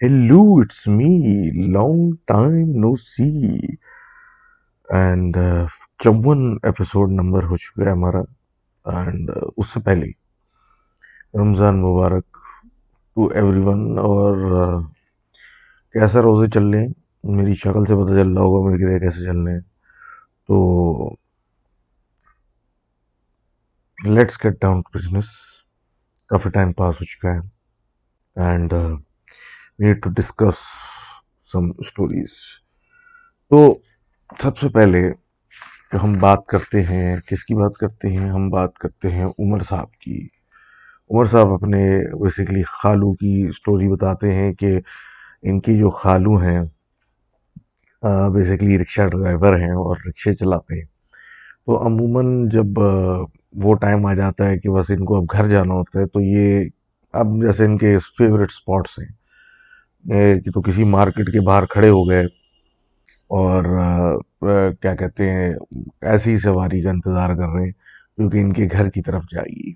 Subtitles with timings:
[0.00, 1.12] Hello it's me
[1.72, 3.28] long time no see
[4.88, 5.36] and
[5.98, 8.20] چون episode number ہو چکا ہے ہمارا
[8.86, 10.10] اینڈ اس سے پہلے
[11.40, 12.38] رمضان مبارک
[13.16, 14.36] ٹو ایوری ون اور
[15.94, 19.38] کیسا روزے چل رہے ہیں میری شکل سے پتہ چل رہا ہوگا میرے کیسے چل
[19.38, 19.60] رہے ہیں
[20.48, 21.14] تو
[23.98, 25.34] let's get down to business
[26.30, 28.74] coffee time پاس ہو چکا ہے and
[29.78, 30.58] need to discuss
[31.50, 32.32] some stories
[33.50, 33.58] تو
[34.42, 35.00] سب سے پہلے
[36.02, 39.92] ہم بات کرتے ہیں، کس کی بات کرتے ہیں؟ ہم بات کرتے ہیں عمر صاحب
[39.92, 40.18] کی۔
[41.10, 41.82] عمر صاحب اپنے
[42.22, 44.78] بیسیکلی خالو کی اسٹوری بتاتے ہیں کہ
[45.42, 46.60] ان کی جو خالو ہیں
[48.34, 50.86] بیسیکلی رکشہ ڈرائیور ہیں اور رکشے چلاتے ہیں۔
[51.66, 52.78] تو عموماً جب
[53.64, 56.20] وہ ٹائم آ جاتا ہے کہ بس ان کو اب گھر جانا ہوتا ہے، تو
[56.20, 56.68] یہ
[57.14, 59.15] اب جیسے ان کے فیوریٹ اسپاٹس ہیں۔
[60.06, 62.24] کہ تو کسی مارکیٹ کے باہر کھڑے ہو گئے
[63.38, 63.64] اور
[64.82, 65.52] کیا کہتے ہیں،
[66.10, 67.72] ایسی سواری کا انتظار کر رہے ہیں
[68.18, 69.72] جو کہ ان کے گھر کی طرف جائے گی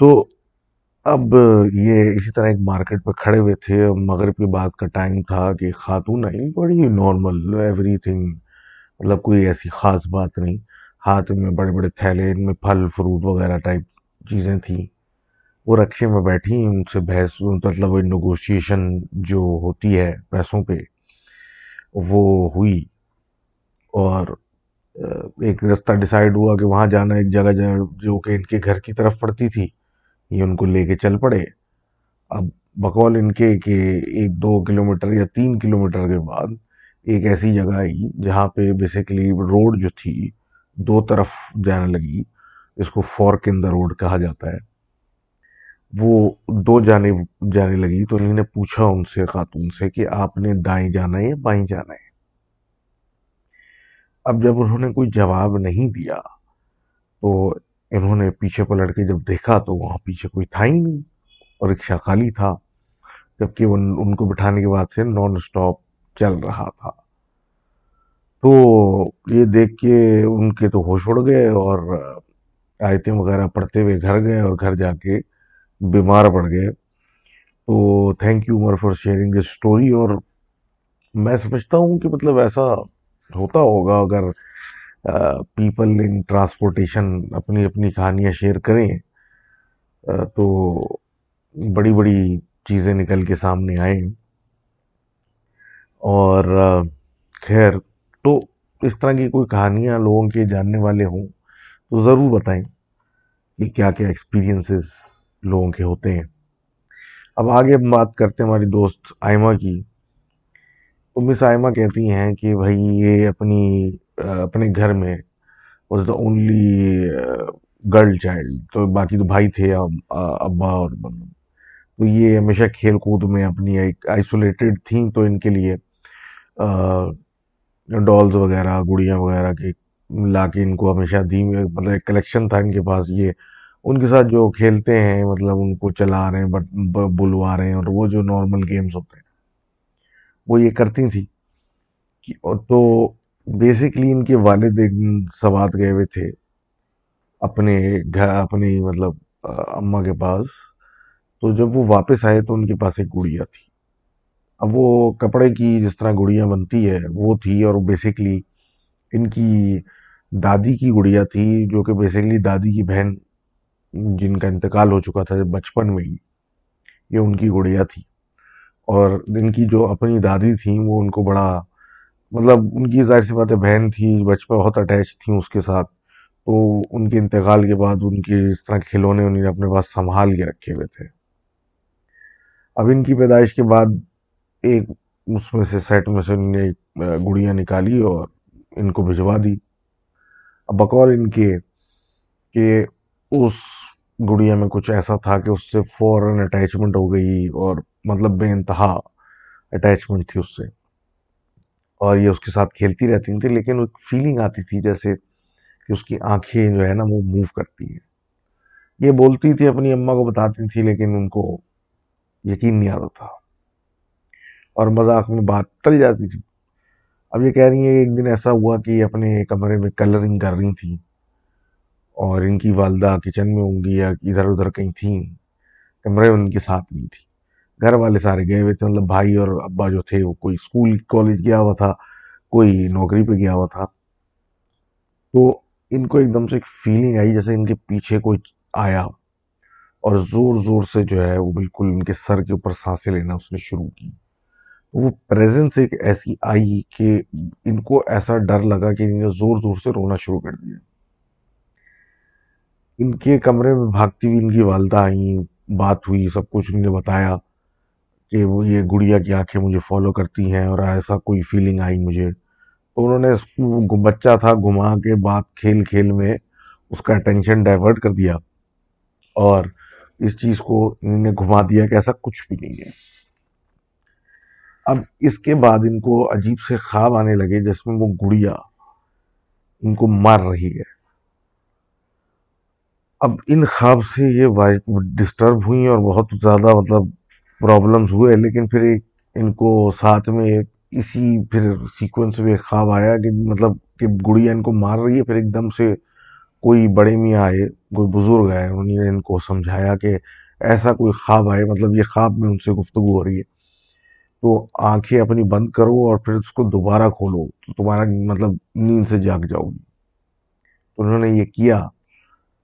[0.00, 0.08] تو
[1.06, 1.34] اب
[1.72, 5.52] یہ اسی طرح ایک مارکیٹ پہ کھڑے ہوئے تھے۔ مغرب کے بعد کا ٹائم تھا
[5.60, 8.26] کہ خاتون آئی بڑی نارمل ایوری تھنگ
[9.00, 10.56] مطلب کوئی ایسی خاص بات نہیں۔
[11.06, 13.82] ہاتھ میں بڑے بڑے تھیلے، ان میں پھل فروٹ وغیرہ ٹائپ
[14.30, 14.84] چیزیں تھیں۔
[15.66, 18.80] وہ رکشے میں بیٹھی، ان سے بحث مطلب وہ نگوشیشن
[19.26, 20.78] جو ہوتی ہے پیسوں پہ،
[22.10, 22.78] وہ ہوئی
[23.94, 24.26] اور
[25.46, 27.52] ایک رستہ ڈیسائیڈ ہوا کہ وہاں جانا ایک جگہ
[28.02, 29.66] جو کہ ان کے گھر کی طرف پڑتی تھی،
[30.30, 31.40] یہ ان کو لے کے چل پڑے۔
[32.30, 32.48] اب
[32.82, 36.54] بقول ان کے کہ ایک دو کلومیٹر یا تین کلومیٹر کے بعد
[37.06, 40.14] ایک ایسی جگہ آئی جہاں پہ بیسیکلی روڈ جو تھی
[40.76, 41.30] دو طرف
[41.64, 42.22] جانے لگی،
[42.76, 44.71] اس کو فورک ان دا روڈ کہا جاتا ہے۔
[45.92, 47.10] وہ دو جانے
[47.52, 51.18] جانے لگی تو انہیں نے پوچھا ان سے، خاتون سے، کہ آپ نے دائیں جانا
[51.18, 52.10] ہے یا بائیں جانا ہے؟
[54.24, 56.16] اب جب انہوں نے کوئی جواب نہیں دیا
[57.22, 57.54] تو
[57.90, 61.00] انہوں نے پیچھے پلٹ کے جب دیکھا تو وہاں پیچھے کوئی تھا ہی نہیں
[61.58, 62.54] اور رکشہ خالی تھا،
[63.40, 65.74] جبکہ ان کو بٹھانے کے بعد سے نان اسٹاپ
[66.16, 66.90] چل رہا تھا۔
[68.42, 68.52] تو
[69.26, 72.02] یہ دیکھ کے ان کے تو ہوش اڑ گئے اور،
[72.80, 75.31] آیتیں وغیرہ پڑھتے ہوئے گھر گئے اور گھر جا کے
[75.90, 76.70] بیمار پڑ گئے۔
[77.66, 80.10] تو thank you Umar for sharing this story اور
[81.14, 82.62] میں سمجھتا ہوں کہ مطلب ایسا
[83.36, 84.30] ہوتا ہوگا اگر
[85.56, 88.88] پیپل ان ٹرانسپورٹیشن اپنی اپنی کہانیاں شیئر کریں
[90.36, 90.46] تو
[91.76, 94.00] بڑی بڑی چیزیں نکل کے سامنے آئیں۔
[95.98, 96.44] اور
[97.46, 97.72] خیر،
[98.24, 98.40] تو
[98.82, 101.26] اس طرح کی کوئی کہانیاں لوگوں کے جاننے والے ہوں
[101.90, 102.62] تو ضرور بتائیں
[103.58, 104.90] کہ کیا کیا ایکسپیرینسز
[105.42, 106.22] لوگوں کے ہوتے ہیں۔
[107.36, 109.80] اب آگے ہم بات کرتے ہیں ہماری دوست آئمہ کی۔
[111.16, 113.90] تو مس آئمہ کہتی ہیں کہ بھائی یہ اپنی،
[114.42, 115.16] اپنے گھر میں
[115.90, 117.08] was the only
[117.84, 121.28] girl child تو باقی تو بھائی تھے ابا اور مطلب
[121.98, 125.74] تو یہ ہمیشہ کھیل کود میں اپنی ایک آئسولیٹڈ تھیں تو ان کے لیے
[127.88, 129.70] ڈالز وغیرہ، گڑیاں وغیرہ کے
[130.32, 133.32] لا کے ان کو ہمیشہ دی مطلب ایک کلیکشن تھا ان کے پاس، یہ
[133.84, 136.50] ان کے ساتھ جو کھیلتے ہیں مطلب ان کو چلا رہے ہیں
[137.18, 139.22] بلوا رہے ہیں اور وہ جو نارمل گیمز ہوتے ہیں،
[140.48, 141.24] وہ یہ کرتی تھیں
[142.68, 142.80] تو
[143.46, 146.30] بیسکلی ان کے والد ایک دن سوات گئے ہوئے تھے
[147.42, 147.78] اپنے
[148.14, 149.12] گھر اپنی مطلب
[149.76, 150.46] اماں کے پاس۔
[151.42, 153.70] تو جب وہ واپس آئے تو ان کے پاس ایک گڑیا تھی۔
[154.60, 158.40] اب وہ کپڑے کی جس طرح گڑیاں بنتی ہے، وہ تھی اور بیسکلی
[159.12, 159.78] ان کی
[160.32, 163.14] دادی کی گڑیا تھی، جو کہ بیسکلی دادی کی بہن
[163.92, 166.16] جن کا انتقال ہو چکا تھا بچپن میں ہی،
[167.10, 168.02] یہ ان کی گڑیا تھی۔
[168.86, 171.62] اور ان کی جو اپنی دادی تھیں، وہ ان کو بڑا
[172.32, 175.60] مطلب ان کی ظاہر سی بات ہے، بہن تھی، بچپن بہت اٹیچ تھیں اس کے
[175.60, 175.86] ساتھ۔
[176.46, 180.32] تو ان کے انتقال کے بعد ان کے اس طرح کھلونے انہیں اپنے پاس سنبھال
[180.32, 181.04] کے رکھے ہوئے تھے۔
[182.76, 183.86] اب ان کی پیدائش کے بعد
[184.62, 184.90] ایک
[185.26, 188.28] اس میں سے سیٹ میں سے انہوں نے گڑیاں نکالی اور
[188.70, 189.56] ان کو بھجوا دی۔
[190.68, 191.58] اب بقول ان کے
[192.52, 192.84] کہ
[193.34, 193.52] اس
[194.30, 198.50] گڑیا میں کچھ ایسا تھا کہ اس سے فوراً اٹیچمنٹ ہو گئی اور مطلب بے
[198.50, 198.98] انتہا
[199.72, 200.64] اٹیچمنٹ تھی اس سے۔
[202.00, 205.16] اور یہ اس کے ساتھ کھیلتی رہتی تھیں، لیکن ایک فیلنگ آتی تھی جیسے
[205.88, 207.98] کہ اس کی آنکھیں جو ہے نا وہ موو کرتی ہیں۔
[208.98, 211.60] یہ بولتی تھی، اپنی اماں کو بتاتی تھی، لیکن ان کو
[212.44, 213.26] یقین نہیں آتا تھا۔
[214.72, 216.40] اور مذاق میں بات ٹل جاتی تھی۔
[217.30, 220.38] اب یہ کہہ رہی ہیں ایک دن ایسا ہوا کہ یہ اپنے کمرے میں کلرنگ
[220.38, 221.11] کر رہی تھیں۔
[222.22, 225.22] اور ان کی والدہ کچن میں ہوں گی یا ادھر ادھر کہیں تھیں،
[226.04, 227.32] کمرے ان کے ساتھ نہیں تھی
[227.80, 230.98] گھر والے سارے گئے ہوئے تھے مطلب بھائی اور ابا جو تھے، وہ کوئی اسکول،
[230.98, 231.92] کالج گیا ہوا تھا،
[232.48, 233.84] کوئی نوکری پہ گیا ہوا تھا۔
[235.32, 235.60] تو
[235.90, 238.38] ان کو ایک دم سے ایک فیلنگ آئی جیسے ان کے پیچھے کوئی
[238.72, 239.02] آیا
[240.04, 243.34] اور زور زور سے جو ہے، وہ بالکل ان کے سر کے اوپر سانسیں لینا
[243.34, 244.10] اس نے شروع کی۔
[244.92, 247.22] وہ پریزنس ایک ایسی آئی کہ
[247.64, 250.91] ان کو ایسا ڈر لگا کہ انہیں زور زور سے رونا شروع کر دیا۔
[253.02, 256.92] ان کے کمرے میں بھاگتی ہوئی ان کی والدہ آئیں، بات ہوئی، سب کچھ انہوں
[256.92, 257.36] نے بتایا
[258.30, 261.98] کہ وہ یہ گڑیا کی آنکھیں مجھے فالو کرتی ہیں اور ایسا کوئی فیلنگ آئی
[261.98, 262.32] مجھے۔
[262.94, 266.34] تو انہوں نے بچہ تھا، گھما کے بات کھیل کھیل میں
[266.90, 268.36] اس کا اٹینشن ڈائیورٹ کر دیا
[269.34, 269.64] اور
[270.18, 272.90] اس چیز کو انہوں نے گھما دیا کہ ایسا کچھ بھی نہیں ہے۔
[274.86, 278.52] اب اس کے بعد ان کو عجیب سے خواب آنے لگے جس میں وہ گڑیا
[279.82, 281.01] ان کو مار رہی ہے۔
[283.22, 284.46] اب ان خواب سے یہ
[285.18, 287.02] ڈسٹرب ہوئی اور بہت زیادہ مطلب
[287.60, 289.04] پرابلمز ہوئے، لیکن پھر ایک
[289.34, 290.58] ان کو ساتھ میں
[290.90, 295.22] اسی پھر سیکوینس میں خواب آیا کہ مطلب کہ گڑیا ان کو مار رہی ہے،
[295.24, 295.94] پھر ایک دم سے
[296.60, 300.16] کوئی بڑے میاں آئے، کوئی بزرگ آئے، انہوں نے ان کو سمجھایا کہ
[300.60, 303.42] ایسا کوئی خواب آئے مطلب یہ خواب میں ان سے گفتگو ہو رہی ہے۔
[304.42, 308.02] تو آنکھیں اپنی بند کرو اور پھر اس کو دوبارہ کھولو، تو تمہارا
[308.32, 309.78] مطلب نیند سے جاگ جاؤ گی۔
[310.96, 311.88] تو انہوں نے یہ کیا۔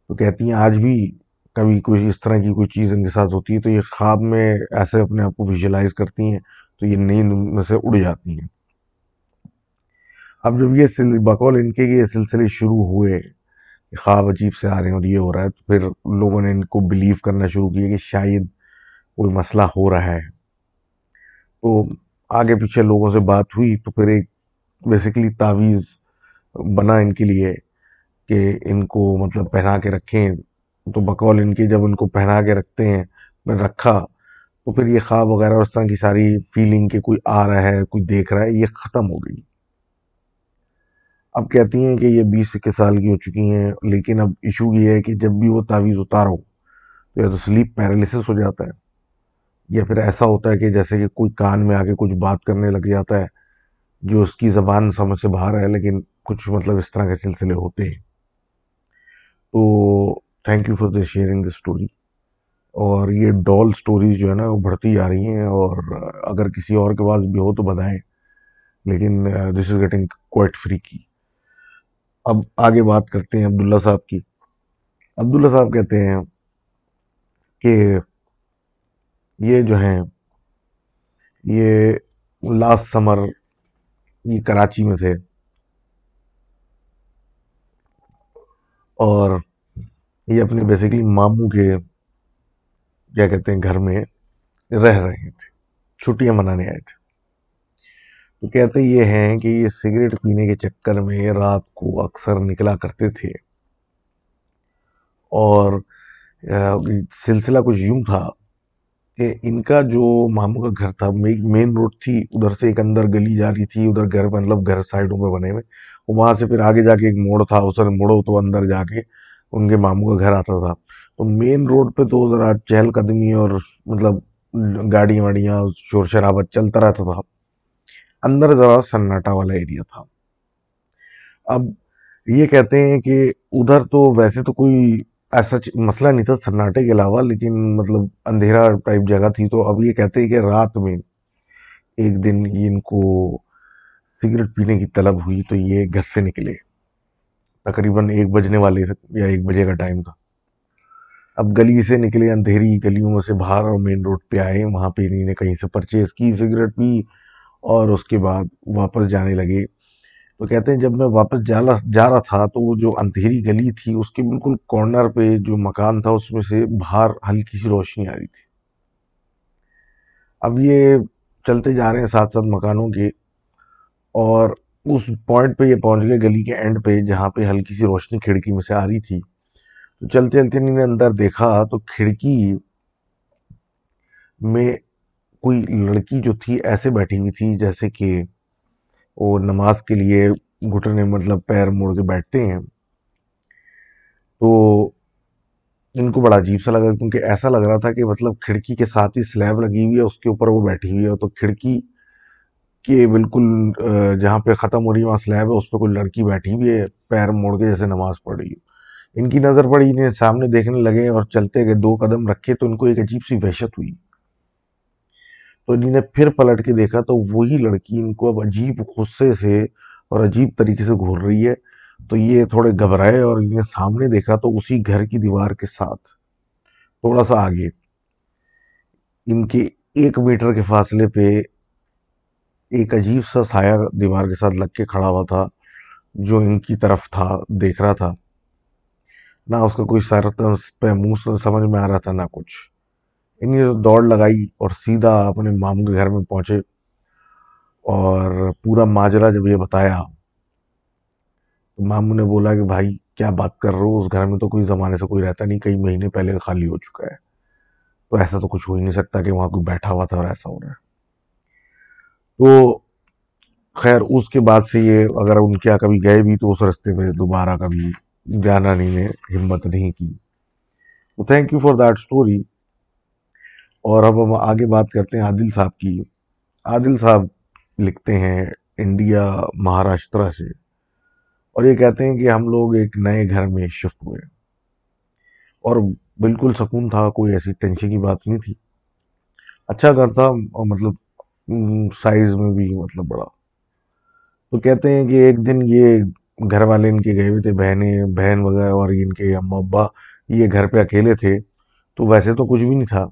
[0.08, 1.10] تو کہتی ہیں آج بھی
[1.54, 4.20] کبھی کوئی اس طرح کی کوئی چیز ان کے ساتھ ہوتی ہے تو یہ خواب
[4.20, 6.38] میں ایسے اپنے آپ کو ویژلائز کرتی ہیں
[6.80, 8.46] تو یہ نیند میں سے اڑ جاتی ہیں۔
[10.44, 10.86] اب جب یہ
[11.24, 13.20] بقول ان کے یہ سلسلے شروع ہوئے
[13.98, 15.80] خواب عجیب سے آ رہے ہیں اور یہ ہو رہا ہے، تو پھر
[16.18, 18.46] لوگوں نے ان کو بلیو کرنا شروع کیا کہ شاید
[19.16, 20.20] کوئی مسئلہ ہو رہا ہے۔
[21.62, 21.86] تو
[22.28, 24.30] آگے پیچھے لوگوں سے بات ہوئی تو پھر ایک
[24.86, 25.84] بیسیکلی تعویذ
[26.76, 27.67] بنا ان کے لیے۔
[28.28, 30.36] کہ ان کو مطلب پہنا کے رکھیں۔
[30.86, 33.04] تو بقول ان کے جب ان کو پہنا کے رکھتے ہیں،
[33.46, 33.98] میں رکھا،
[34.64, 37.84] تو پھر یہ خواب وغیرہ اس طرح کی ساری فیلنگ کہ کوئی آ رہا ہے،
[37.84, 39.36] کوئی دیکھ رہا ہے، یہ ختم ہو گئی۔
[41.34, 44.74] اب کہتی ہیں کہ یہ بیس اکیس سال کی ہو چکی ہیں، لیکن اب ایشو
[44.74, 48.64] یہ ہے کہ جب بھی وہ تعویذ اتارو، تو یا تو سلیپ پیرالیسس ہو جاتا
[48.64, 48.70] ہے،
[49.68, 52.44] یا پھر ایسا ہوتا ہے کہ جیسے کہ کوئی کان میں آ کے کچھ بات
[52.44, 53.26] کرنے لگ جاتا ہے،
[54.02, 57.54] جو اس کی زبان سمجھ سے باہر ہے لیکن کچھ مطلب اس طرح کے سلسلے
[57.54, 58.07] ہوتے ہیں۔
[59.54, 59.60] تو
[60.44, 61.84] thank you for the sharing the story
[62.74, 65.76] اور یہ ڈول سٹوریز جو ہے نا، وہ بڑھتی جا رہی ہیں اور
[66.30, 67.98] اگر کسی اور کے پاس بھی ہو تو بتائیں،
[68.86, 69.24] لیکن
[69.58, 70.98] this is getting quite free کی
[72.26, 72.36] اب
[72.66, 74.18] آگے بات کرتے ہیں عبداللہ صاحب کی۔
[75.18, 76.20] عبداللہ صاحب کہتے ہیں
[77.64, 77.74] کہ
[79.38, 80.00] یہ جو ہیں،
[81.44, 81.92] یہ
[82.42, 83.18] لاسٹ سمر
[84.24, 85.12] یہ کراچی میں تھے۔
[88.98, 89.38] اور
[90.26, 91.76] یہ اپنے بیسیکلی ماموں کے
[93.14, 94.04] کیا کہتے ہیں گھر میں
[94.70, 95.46] رہ رہے تھے،
[95.98, 96.96] چھٹیاں منانے آئے تھے۔
[98.40, 102.76] تو کہتے یہ ہیں کہ یہ سگریٹ پینے کے چکر میں رات کو اکثر نکلا
[102.76, 103.28] کرتے تھے۔
[105.30, 105.80] اور
[107.26, 108.28] سلسلہ کچھ یوں تھا
[109.16, 113.04] کہ ان کا جو ماموں کا گھر تھا مین روڈ تھی، ادھر سے ایک اندر
[113.04, 115.62] گلی جا رہی تھی، ادھر گھر مطلب گھر سائڈوں پہ بنے ہوئے۔
[116.08, 118.84] وہاں سے پھر آگے جا کے ایک موڑ تھا، اس نے مڑو تو اندر جا
[118.84, 119.00] کے
[119.52, 120.74] ان کے ماموں کا گھر آتا تھا۔
[121.16, 123.50] تو مین روڈ پہ تو ذرا چہل قدمی اور
[123.86, 124.14] مطلب
[124.92, 127.20] گاڑیاں واڑیاں، شور شرابہ چلتا رہتا تھا۔
[128.22, 130.02] اندر ذرا سناٹا والا ایریا تھا۔
[131.44, 131.62] اب
[132.26, 136.92] یہ کہتے ہیں کہ ادھر تو ویسے تو کوئی ایسا مسئلہ نہیں تھا سناٹے کے
[136.92, 140.96] علاوہ، لیکن مطلب اندھیرا ٹائپ جگہ تھی۔ تو اب یہ کہتے ہیں کہ رات میں
[141.96, 143.02] ایک دن ان کو
[144.08, 146.54] سگریٹ پینے کی طلب ہوئی تو یہ گھر سے نکلے۔
[147.64, 150.12] تقریباً ایک بجنے والے یا ایک بجے کا ٹائم تھا۔
[151.36, 154.90] اب گلی سے نکلے، اندھیری گلیوں میں سے باہر اور مین روڈ پہ آئے۔ وہاں
[154.90, 157.00] پہ انہیں نے کہیں سے پرچیز کی، سگریٹ پی
[157.60, 159.66] اور اس کے بعد واپس جانے لگے۔
[160.38, 161.40] تو کہتے ہیں جب میں واپس
[161.92, 165.56] جا رہا تھا تو وہ جو اندھیری گلی تھی، اس کے بالکل کارنر پہ جو
[165.56, 168.48] مکان تھا، اس میں سے باہر ہلکی سی روشنی آ رہی تھی۔
[170.40, 170.96] اب یہ
[171.46, 173.27] چلتے جا رہے ہیں ساتھ ساتھ مکانوں کے۔
[174.18, 174.50] اور
[174.84, 178.18] اس پوائنٹ پہ یہ پہنچ گئے گلی کے اینڈ پہ جہاں پہ ہلکی سی روشنی
[178.18, 179.20] کھڑکی میں سے آ رہی تھی۔
[180.00, 182.54] تو چلتے چلتے انہیں اندر دیکھا تو کھڑکی
[184.40, 184.76] میں
[185.40, 188.22] کوئی لڑکی جو تھی ایسے بیٹھی ہوئی تھی جیسے کہ
[189.16, 190.30] وہ نماز کے لیے
[190.72, 192.58] گھٹنے مطلب پیر موڑ کے بیٹھتے ہیں۔
[194.40, 194.50] تو
[195.94, 198.84] ان کو بڑا عجیب سا لگا کیونکہ ایسا لگ رہا تھا کہ مطلب کھڑکی کے
[198.84, 201.80] ساتھ ہی سلیب لگی ہوئی ہے، اس کے اوپر وہ بیٹھی ہوئی ہے۔ تو کھڑکی
[202.88, 203.72] کے بالکل
[204.20, 206.68] جہاں پہ ختم ہو رہی ہے، وہاں سلیب ہے، اس پہ کوئی لڑکی بیٹھی ہوئی
[206.70, 210.46] ہے، پیر موڑ کے جیسے نماز پڑھ رہی ہے۔ ان کی نظر پڑی، انہیں سامنے
[210.46, 213.78] دیکھنے لگے اور چلتے گئے دو قدم رکھے تو ان کو ایک عجیب سی وحشت
[213.78, 213.90] ہوئی۔
[215.66, 219.32] تو انہیں نے پھر پلٹ کے دیکھا تو وہی لڑکی ان کو اب عجیب غصے
[219.32, 219.62] سے
[220.10, 221.54] اور عجیب طریقے سے گھور رہی ہے۔
[222.08, 226.08] تو یہ تھوڑے گھبرائے اور انہیں سامنے دیکھا تو اسی گھر کی دیوار کے ساتھ۔
[227.00, 227.68] تھوڑا سا آگے۔
[229.26, 231.42] ان کے ایک میٹر کے فاصلے پہ
[232.70, 235.46] ایک عجیب سا سایہ دیوار کے ساتھ لگ کے کھڑا ہوا تھا،
[236.14, 238.12] جو ان کی طرف تھا، دیکھ رہا تھا۔
[239.46, 240.42] نہ اس کا کوئی سیرت
[240.80, 242.54] پہ منہ سمجھ میں آ رہا تھا، نہ کچھ۔
[243.40, 246.58] انہیں دوڑ لگائی اور سیدھا اپنے ماموں کے گھر میں پہنچے
[247.84, 250.02] اور پورا ماجرا جب یہ بتایا،
[251.76, 254.48] تو ماموں نے بولا کہ بھائی، کیا بات کر رہے ہو؟ اس گھر میں تو
[254.48, 257.16] کوئی زمانے سے کوئی رہتا نہیں، کئی مہینے پہلے خالی ہو چکا ہے۔
[258.10, 260.24] تو ایسا تو کچھ ہو ہی نہیں سکتا کہ وہاں کوئی بیٹھا ہوا تھا اور
[260.24, 260.87] ایسا ہو رہا ہے۔
[262.38, 262.78] تو
[263.74, 266.94] خیر، اس کے بعد سے یہ اگر ان کیا کبھی گئے بھی تو اس رستے
[266.94, 267.90] میں دوبارہ کبھی
[268.42, 270.14] جانا نہیں ہے، ہمت نہیں کی۔
[271.16, 272.40] تو thank you for that story
[273.82, 276.00] اور اب ہم آگے بات کرتے ہیں عادل صاحب کی۔
[276.64, 277.22] عادل صاحب
[277.78, 278.46] لکھتے ہیں
[278.78, 280.44] انڈیا، مہاراشٹرا سے۔
[281.52, 284.26] اور یہ کہتے ہیں کہ ہم لوگ ایک نئے گھر میں شفٹ ہوئے۔
[285.60, 285.76] اور
[286.18, 288.54] بالکل سکون تھا، کوئی ایسی ٹینشن کی بات نہیں تھی۔
[289.68, 290.32] اچھا گھر تھا
[290.64, 291.07] مطلب
[292.02, 293.24] سائز میں بھی مطلب بڑا۔
[294.52, 295.98] تو کہتے ہیں کہ ایک دن یہ
[296.50, 299.86] گھر والے ان کے گئے ہوئے تھے، بہنیں، بہن وغیرہ اور ان کے اما ابا،
[300.28, 301.38] یہ گھر پہ اکیلے تھے۔
[301.98, 303.06] تو ویسے تو کچھ بھی نہیں تھا،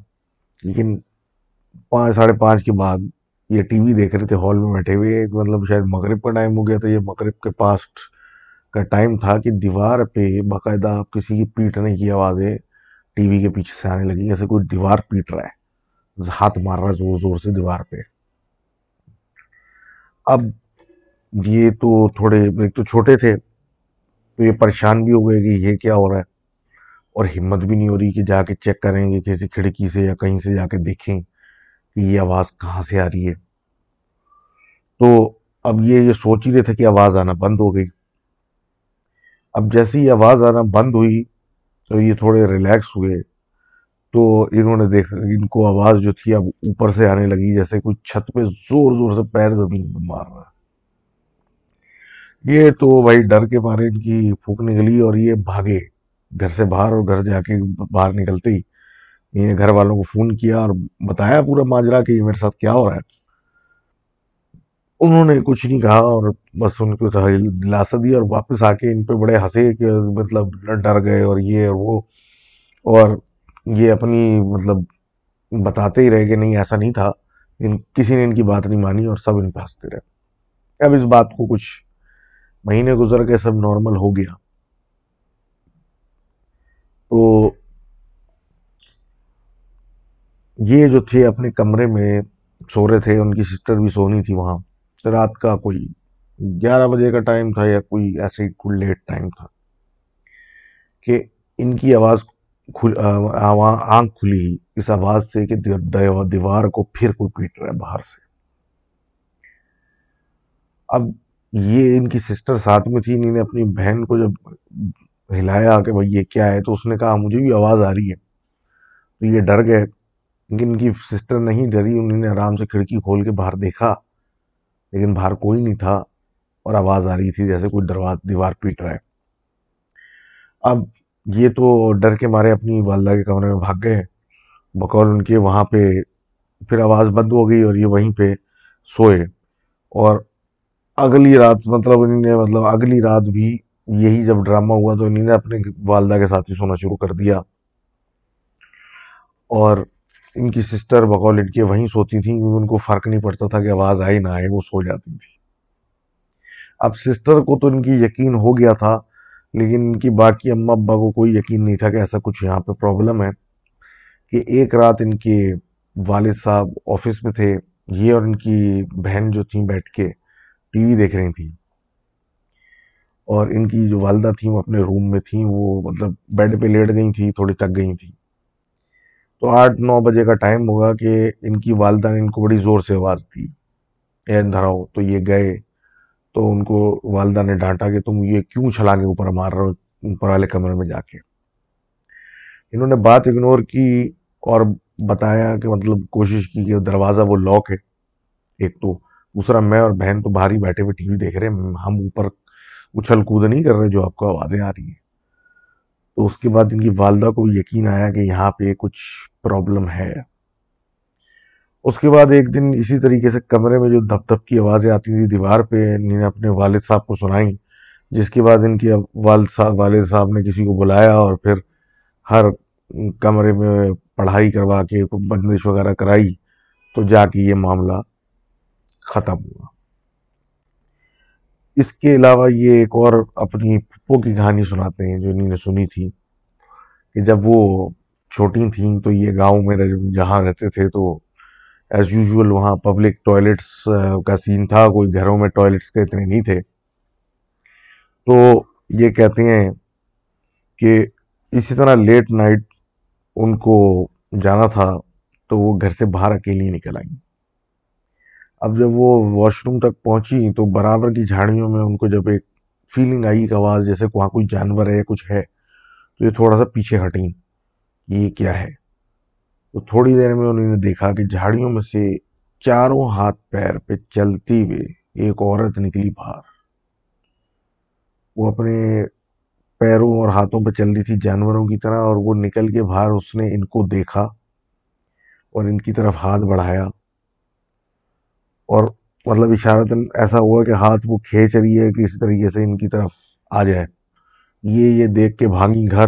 [0.64, 0.96] لیکن
[1.90, 2.98] پانچ، ساڑھے پانچ کے بعد
[3.50, 6.56] یہ ٹی وی دیکھ رہے تھے، ہال میں بیٹھے ہوئے۔ مطلب شاید مغرب کا ٹائم
[6.58, 7.98] ہو گیا تھا، یہ مغرب کے پاسٹ
[8.74, 12.56] کا ٹائم تھا کہ دیوار پہ باقاعدہ کسی کی پیٹنے کی آوازیں
[13.16, 16.78] ٹی وی کے پیچھے سے آنے لگی جیسے کوئی دیوار پیٹ رہا ہے، ہاتھ مار
[16.78, 18.15] رہا ہے زور زور سے دیوار پہ۔
[20.26, 20.40] اب
[21.46, 23.36] یہ تو تھوڑے ایک تو چھوٹے تھے،
[24.36, 26.36] تو یہ پریشان بھی ہو گئے کہ یہ کیا ہو رہا ہے۔
[27.12, 30.00] اور ہمت بھی نہیں ہو رہی کہ جا کے چیک کریں گے کسی کھڑکی سے
[30.00, 31.20] یا کہیں سے جا کے دیکھیں
[31.94, 33.34] کہ یہ آواز کہاں سے آ رہی ہے۔
[34.98, 35.32] تو
[35.64, 37.86] اب یہ یہ سوچ ہی رہے تھے کہ آواز آنا بند ہو گئی۔
[39.54, 41.24] اب جیسے ہی آواز آنا بند ہوئی
[41.88, 43.35] تو یہ تھوڑے ریلیکس ہوئے۔
[44.12, 47.80] تو انہوں نے دیکھا ان کو آواز جو تھی اب اوپر سے آنے لگی، جیسے
[47.80, 50.42] کوئی چھت پہ زور زور سے پیر زمین پہ مار رہا
[52.44, 55.78] یہ تو بھائی ڈر کے مارے ان کی پھوک نکلی اور یہ بھاگے۔
[56.40, 58.60] گھر سے باہر اور گھر جا کے باہر نکلتے ہی
[59.32, 60.70] یہ گھر والوں کو فون کیا اور
[61.08, 63.16] بتایا پورا ماجرا کہ یہ میرے ساتھ کیا ہو رہا ہے۔
[65.00, 67.08] انہوں نے کچھ نہیں کہا اور بس ان کو
[67.62, 70.46] دلاسا دی اور واپس آ کے ان پہ بڑے ہنسے کہ مطلب
[70.82, 72.00] ڈر گئے اور یہ اور وہ۔
[72.84, 73.08] اور
[73.66, 74.76] یہ اپنی مطلب
[75.64, 77.10] بتاتے ہی رہے کہ نہیں، ایسا نہیں تھا۔
[77.58, 79.98] ان، کسی نے ان کی بات نہیں مانی اور سب ان پہ ہنستے رہے۔
[80.84, 81.84] اب اس بات کو کچھ
[82.64, 84.34] مہینے گزر کے سب نارمل ہو گیا۔
[87.10, 87.50] تو
[90.58, 92.22] یہ جو تھے اپنے کمرے میں
[92.70, 94.58] سو رہے تھے، ان کی سسٹر بھی سونی تھی وہاں۔
[95.04, 95.86] رات کا کوئی
[96.62, 99.46] گیارہ بجے کا ٹائم تھا یا کوئی ایسے ہی کوئی لیٹ ٹائم تھا
[101.02, 101.22] کہ
[101.58, 102.24] ان کی آواز
[102.68, 105.54] آنکھ کھلی اس آواز سے کہ
[106.32, 108.20] دیوار کو پھر کوئی پیٹ رہا ہے باہر سے۔
[110.88, 111.02] اب
[111.52, 114.48] یہ ان کی سسٹر ساتھ میں تھی انہیں نے اپنی بہن کو جب
[115.30, 118.10] ہلایا کہ بھائی یہ کیا ہے، تو اس نے کہا، مجھے بھی آواز آ رہی
[118.10, 122.66] ہے۔ تو یہ ڈر گئے، لیکن ان کی سسٹر نہیں ڈری انہوں نے آرام سے
[122.66, 123.94] کھڑکی کھول کے باہر دیکھا،
[124.92, 125.94] لیکن باہر کوئی نہیں تھا
[126.66, 128.98] اور آواز آ رہی تھی جیسے کوئی درواز دیوار پیٹ رہا ہے۔
[130.64, 130.84] اب
[131.26, 134.02] یہ تو ڈر کے مارے اپنی والدہ کے کمرے میں بھاگ گئے
[134.74, 135.90] بقول ان کے وہاں پہ
[136.68, 138.34] پھر آواز بند ہو گئی اور یہ وہیں پہ
[138.84, 139.22] سوئے۔
[139.88, 140.20] اور
[140.96, 145.24] اگلی رات مطلب انہوں نے مطلب اگلی رات بھی یہی جب ڈرامہ ہوا تو انہوں
[145.24, 147.38] نے اپنے والدہ کے ساتھ ہی سونا شروع کر دیا۔
[149.48, 149.78] اور
[150.34, 153.48] ان کی سسٹر بقول ان کے وہیں سوتی تھیں، کیونکہ ان کو فرق نہیں پڑتا
[153.48, 155.36] تھا کہ آواز آئے نہ آئے وہ سو جاتی تھی
[156.78, 158.98] اب سسٹر کو تو ان کی یقین ہو گیا تھا
[159.56, 162.60] لیکن ان کی باقی اماں ابا کو کوئی یقین نہیں تھا کہ ایسا کچھ یہاں
[162.60, 163.30] پہ پرابلم ہے
[164.32, 165.54] کہ ایک رات ان کے
[166.08, 167.56] والد صاحب آفس میں تھے،
[167.88, 170.08] یہ اور ان کی بہن جو تھیں بیٹھ کے
[170.72, 171.48] ٹی وی دیکھ رہی تھیں۔
[173.28, 176.66] اور ان کی جو والدہ تھیں وہ اپنے روم میں تھیں، وہ مطلب بیڈ پہ
[176.66, 178.12] لیٹ گئی تھیں، تھوڑی تک گئی تھیں۔
[179.40, 182.58] تو آٹھ نو بجے کا ٹائم ہوگا کہ ان کی والدہ نے ان کو بڑی
[182.58, 183.46] زور سے آواز دی،
[184.26, 185.65] اے دھراؤ تو یہ گئے
[186.36, 189.70] تو ان کو والدہ نے ڈانٹا کہ تم یہ کیوں چھلانگے اوپر مار رہے ہو،
[189.70, 191.18] اوپر والے کمرے میں جا کے۔
[192.72, 194.60] انہوں نے بات اگنور کی اور
[195.08, 197.76] بتایا کہ مطلب کوشش کی کہ دروازہ وہ لاک ہے۔
[198.58, 198.94] ایک تو،
[199.34, 201.94] دوسرا، میں اور بہن تو باہر ہی بیٹھے ہوئے ٹی وی دیکھ رہے ہیں۔ ہم
[201.94, 202.26] اوپر
[202.94, 205.06] اچھل کود نہیں کر رہے جو آپ کو آوازیں آ رہی ہیں۔
[206.16, 209.30] تو اس کے بعد ان کی والدہ کو بھی یقین آیا کہ یہاں پہ کچھ
[209.42, 210.35] پرابلم ہے۔
[211.86, 214.90] اس کے بعد ایک دن اسی طریقے سے کمرے میں جو دھپ دھپ کی آوازیں
[214.90, 217.50] آتی تھی دیوار پہ انہیں اپنے والد صاحب کو سنائیں
[218.10, 218.92] جس کے بعد ان کے
[219.24, 221.54] والد صاحب والد صاحب نے کسی کو بلایا اور پھر
[222.30, 222.44] ہر
[223.20, 226.32] کمرے میں پڑھائی کروا کے بندش وغیرہ کرائی،
[226.96, 228.00] تو جا کے یہ معاملہ
[229.06, 229.66] ختم ہوا۔
[231.76, 235.56] اس کے علاوہ یہ ایک اور اپنی پھپھو کی کہانی سناتے ہیں جو انہوں نے
[235.56, 236.08] سنی تھی،
[237.14, 237.88] کہ جب وہ
[238.32, 239.76] چھوٹی تھیں تو یہ گاؤں میں
[240.14, 241.18] جہاں رہتے تھے تو
[241.90, 243.88] ایز یوزول وہاں پبلک ٹوائلٹس
[244.26, 246.60] کا سین تھا، کوئی گھروں میں ٹوائلٹس کے اتنے نہیں تھے۔
[248.26, 248.62] تو
[248.98, 249.70] یہ کہتے ہیں
[250.78, 251.06] کہ
[251.52, 252.62] اسی طرح لیٹ نائٹ
[253.36, 254.08] ان کو
[254.42, 254.92] جانا تھا،
[255.50, 257.16] تو وہ گھر سے باہر اکیلی نکل آئیں۔
[258.60, 262.28] اب جب وہ واش روم تک پہنچی، تو برابر کی جھاڑیوں میں ان کو جب
[262.28, 262.42] ایک
[262.94, 265.42] فیلنگ آئی، ایک آواز، جیسے وہاں کوئی جانور ہے یا کچھ ہے،
[266.18, 267.28] تو یہ تھوڑا سا پیچھے ہٹیں۔
[268.08, 268.85] یہ کیا ہے؟
[269.74, 272.16] تو تھوڑی دیر میں انہوں نے دیکھا کہ جھاڑیوں میں سے
[272.60, 276.40] چاروں ہاتھ پیر پہ چلتی ہوئے ایک عورت نکلی باہر۔
[278.36, 279.04] وہ اپنے
[279.80, 283.10] پیروں اور ہاتھوں پہ چل رہی تھی جانوروں کی طرح اور وہ نکل کے باہر
[283.10, 284.22] اس نے ان کو دیکھا
[285.54, 286.84] اور ان کی طرف ہاتھ بڑھایا
[288.68, 288.84] اور
[289.26, 292.76] مطلب اشارتاً ایسا ہوا کہ ہاتھ وہ کھینچ رہی ہے کہ اس طریقے سے ان
[292.76, 293.10] کی طرف
[293.50, 293.86] آ جائے۔
[294.62, 296.06] یہ یہ دیکھ کے بھاگی گھر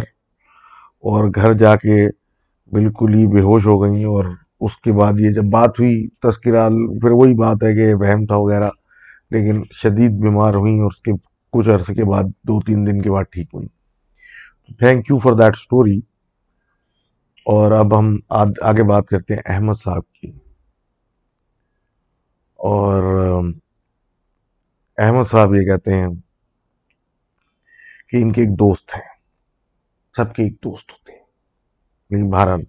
[1.03, 2.07] اور گھر جا کے
[2.71, 4.25] بالکل ہی بے ہوش ہو گئیں اور
[4.61, 6.69] اس کے بعد یہ جب بات ہوئی تذکرہ،
[7.01, 8.69] پھر وہی بات ہے کہ وہم تھا وغیرہ،
[9.31, 11.11] لیکن شدید بیمار ہوئیں اور اس کے
[11.51, 13.69] کچھ عرصے کے بعد دو تین دن کے بعد ٹھیک ہوئیں۔
[14.79, 15.97] Thank you for that story
[17.45, 18.17] اور اب ہم
[18.61, 20.27] آگے بات کرتے ہیں احمد صاحب کی۔
[22.55, 23.03] اور
[24.97, 26.07] احمد صاحب یہ کہتے ہیں
[28.09, 29.19] کہ ان کے ایک دوست ہیں۔
[30.17, 31.08] سب کے ایک دوست ہوتے ہیں۔
[32.09, 32.61] لیکن بہرحال،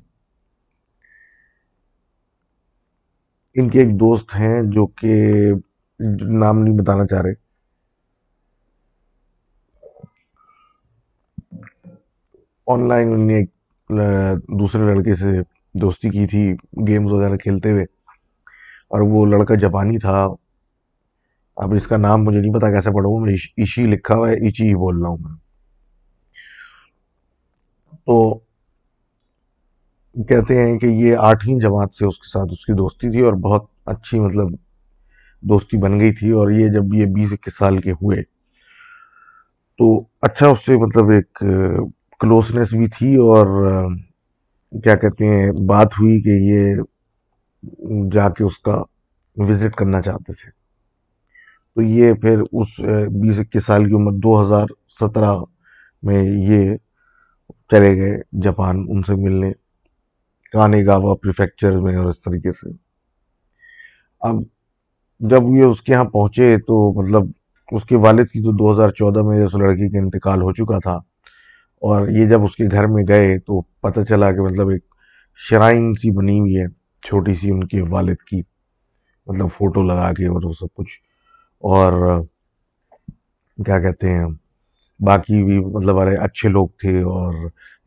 [3.55, 5.33] ان کے ایک دوست ہیں جو کہ
[6.38, 7.33] نام نہیں بتانا چاہ رہے۔
[12.66, 13.50] آن لائن انہوں نے ایک
[14.61, 15.26] دوسرے لڑکے سے
[15.72, 16.55] دوستی کی تھی،
[16.88, 17.85] گیمز وغیرہ کھیلتے ہوئے۔
[18.88, 20.26] اور وہ لڑکا جاپانی تھا۔
[21.57, 24.68] اب اس کا نام مجھے نہیں پتا کیسے پڑھوں، میں ایشی لکھا ہوا ہے، ایچی
[24.68, 25.35] ہی بول رہا ہوں میں۔
[28.07, 28.40] تو
[30.14, 33.33] کہتے ہیں کہ یہ آٹھویں جماعت سے اس کے ساتھ اس کی دوستی تھی اور
[33.33, 34.49] بہت اچھی مطلب
[35.42, 38.23] دوستی بن گئی تھی اور یہ جب یہ بیس اکیس سال کے ہوئے
[39.79, 39.87] تو
[40.23, 41.42] اچھا اس سے مطلب ایک
[42.20, 43.46] کلوزنس بھی تھی اور
[44.73, 46.83] کیا کہتے ہیں، بات ہوئی کہ یہ
[48.12, 48.83] جا کے اس کا
[49.37, 50.51] وزٹ کرنا چاہتے تھے۔
[51.77, 52.79] تو یہ پھر اس
[53.20, 54.66] بیس اکیس سال کی عمر دو ہزار
[55.01, 55.35] سترہ
[56.03, 56.77] میں یہ
[57.70, 59.53] چلے گئے جاپان ان سے ملنے۔
[60.53, 62.71] کانے گاوا پریفیکچر میں اور اس طریقے سے۔
[64.21, 64.35] اب
[65.21, 67.23] جب یہ اس کے یہاں پہنچے تو مطلب
[67.73, 70.79] اس کے والد کی تو دو ہزار چودہ میں اس لڑکی کا انتقال ہو چکا
[70.79, 70.95] تھا
[71.81, 74.85] اور یہ جب اس کے گھر میں گئے تو پتہ چلا کہ مطلب ایک
[75.37, 76.67] شرائن سی بنی ہوئی ہے،
[77.01, 78.43] چھوٹی سی ان کے والد کی۔
[79.27, 81.01] مطلب فوٹو لگا کے اور وہ سب کچھ۔
[81.59, 82.23] اور
[83.65, 84.25] کیا کہتے ہیں،
[85.01, 87.35] باقی بھی مطلب ارے اچھے لوگ تھے اور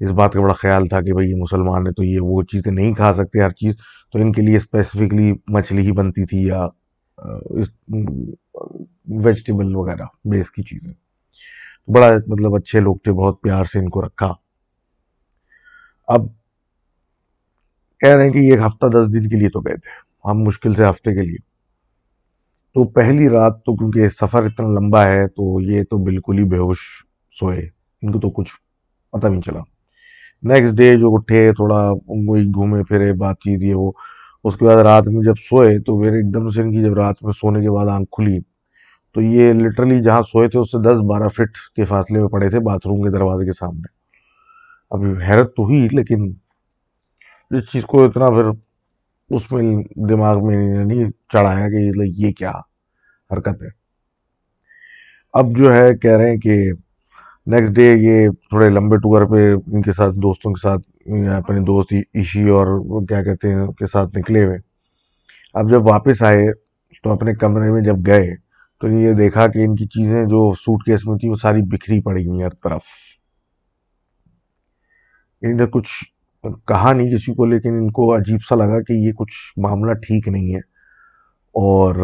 [0.03, 2.71] اس بات کا بڑا خیال تھا کہ بھئی یہ مسلمان ہے تو یہ وہ چیزیں
[2.71, 3.77] نہیں کھا سکتے ہر چیز،
[4.11, 6.67] تو ان کے لیے اسپیسیفکلی مچھلی ہی بنتی تھی یا
[9.23, 10.93] ویجٹیبل وغیرہ بیس کی چیزیں۔
[11.87, 14.31] بڑا مطلب اچھے لوگ تھے، بہت پیار سے ان کو رکھا۔
[16.07, 16.27] اب
[17.99, 19.91] کہہ رہے ہیں کہ یہ ایک ہفتہ دس دن کے لیے تو گئے تھے،
[20.29, 21.37] ہم مشکل سے ہفتے کے لیے۔
[22.73, 26.57] تو پہلی رات تو کیونکہ سفر اتنا لمبا ہے تو یہ تو بالکل ہی بے
[26.57, 26.79] ہوش
[27.29, 27.59] سوئے،
[28.01, 28.53] ان کو تو کچھ
[29.11, 29.59] پتہ نہیں چلا۔
[30.43, 33.91] نیکسٹ ڈے جو اٹھے، تھوڑا وہی گھومے، پھرے، بات چیت یہ وہ۔
[34.43, 36.93] اس کے بعد رات میں جب سوئے تو میرے ایک دم سے ان کی جب
[36.93, 38.39] رات میں سونے کے بعد آنکھ کھلی
[39.15, 42.49] تو یہ لٹرلی جہاں سوئے تھے، اس سے دس بارہ فٹ کے فاصلے میں پڑے
[42.49, 43.91] تھے باتھ روم کے دروازے کے سامنے۔
[44.91, 46.33] ابھی حیرت تو ہوئی، لیکن
[47.51, 48.45] اس چیز کو اتنا پھر
[49.29, 52.51] اس میں دماغ میں نہیں چڑھایا کہ یہ کیا
[53.31, 53.69] حرکت ہے۔
[55.33, 56.71] اب جو ہے کہہ رہے ہیں کہ
[57.47, 60.81] نیکسٹ ڈے یہ تھوڑے لمبے ٹور پہ ان کے ساتھ دوستوں کے ساتھ
[61.29, 62.67] اپنے دوست ایشی اور
[63.05, 64.57] کیا کہتے ہیں، کے ساتھ نکلے ہوئے۔
[65.53, 66.45] اب جب واپس آئے
[67.03, 68.35] تو اپنے کمرے میں جب گئے
[68.81, 72.01] تو یہ دیکھا کہ ان کی چیزیں جو سوٹ کیس میں تھی وہ ساری بکھری
[72.01, 72.81] پڑی ہوئی ہر طرف۔
[75.41, 76.03] ان نے کچھ
[76.67, 80.27] کہا نہیں کسی کو، لیکن ان کو عجیب سا لگا کہ یہ کچھ معاملہ ٹھیک
[80.27, 80.59] نہیں ہے۔
[81.55, 81.95] اور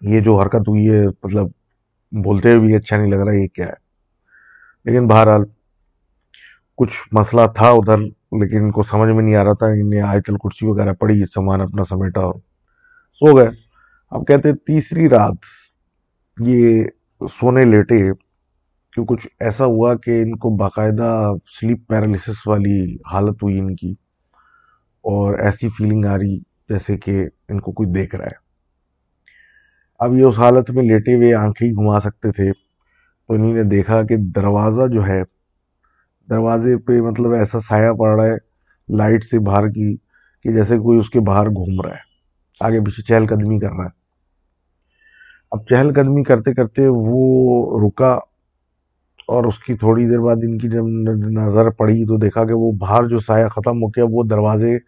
[0.00, 1.46] یہ جو حرکت ہوئی ہے مطلب
[2.12, 3.72] بولتے ہوئے بھی اچھا نہیں لگ رہا یہ کیا ہے۔
[4.84, 5.42] لیکن بہرحال
[6.76, 7.98] کچھ مسئلہ تھا ادھر،
[8.40, 11.60] لیکن ان کو سمجھ میں نہیں آ رہا تھا۔ انہیں آیت الکرسی وغیرہ پڑی سامان
[11.60, 12.34] اپنا سمیٹا اور
[13.14, 13.48] سو گئے۔
[14.10, 15.34] اب کہتے تیسری رات
[16.40, 16.84] یہ
[17.20, 18.10] سونے لیٹے
[18.92, 23.92] کہ کچھ ایسا ہوا کہ ان کو باقاعدہ سلیپ پیرالیسس والی حالت ہوئی ان کی
[25.02, 28.41] اور ایسی فیلنگ آ رہی جیسے کہ ان کو کوئی دیکھ رہا ہے۔
[30.04, 32.52] اب یہ اس حالت میں لیٹے ہوئے آنکھیں ہی گھما سکتے تھے۔
[33.26, 35.22] تو انہیں نے دیکھا کہ دروازہ جو ہے،
[36.30, 38.36] دروازے پہ مطلب ایسا سایہ پڑ رہا ہے،
[38.96, 39.96] لائٹ سے باہر کی،
[40.42, 42.12] کہ جیسے کوئی اس کے باہر گھوم رہا ہے۔
[42.60, 43.88] آگے پیچھے چہل قدمی کر رہا ہے۔
[45.50, 48.18] اب چہل قدمی کرتے کرتے وہ رکا
[49.26, 50.84] اور اس کی تھوڑی دیر بعد ان کی جب
[51.30, 54.78] نظر پڑی تو دیکھا کہ وہ باہر جو سایہ ختم ہو گیا، وہ دروازے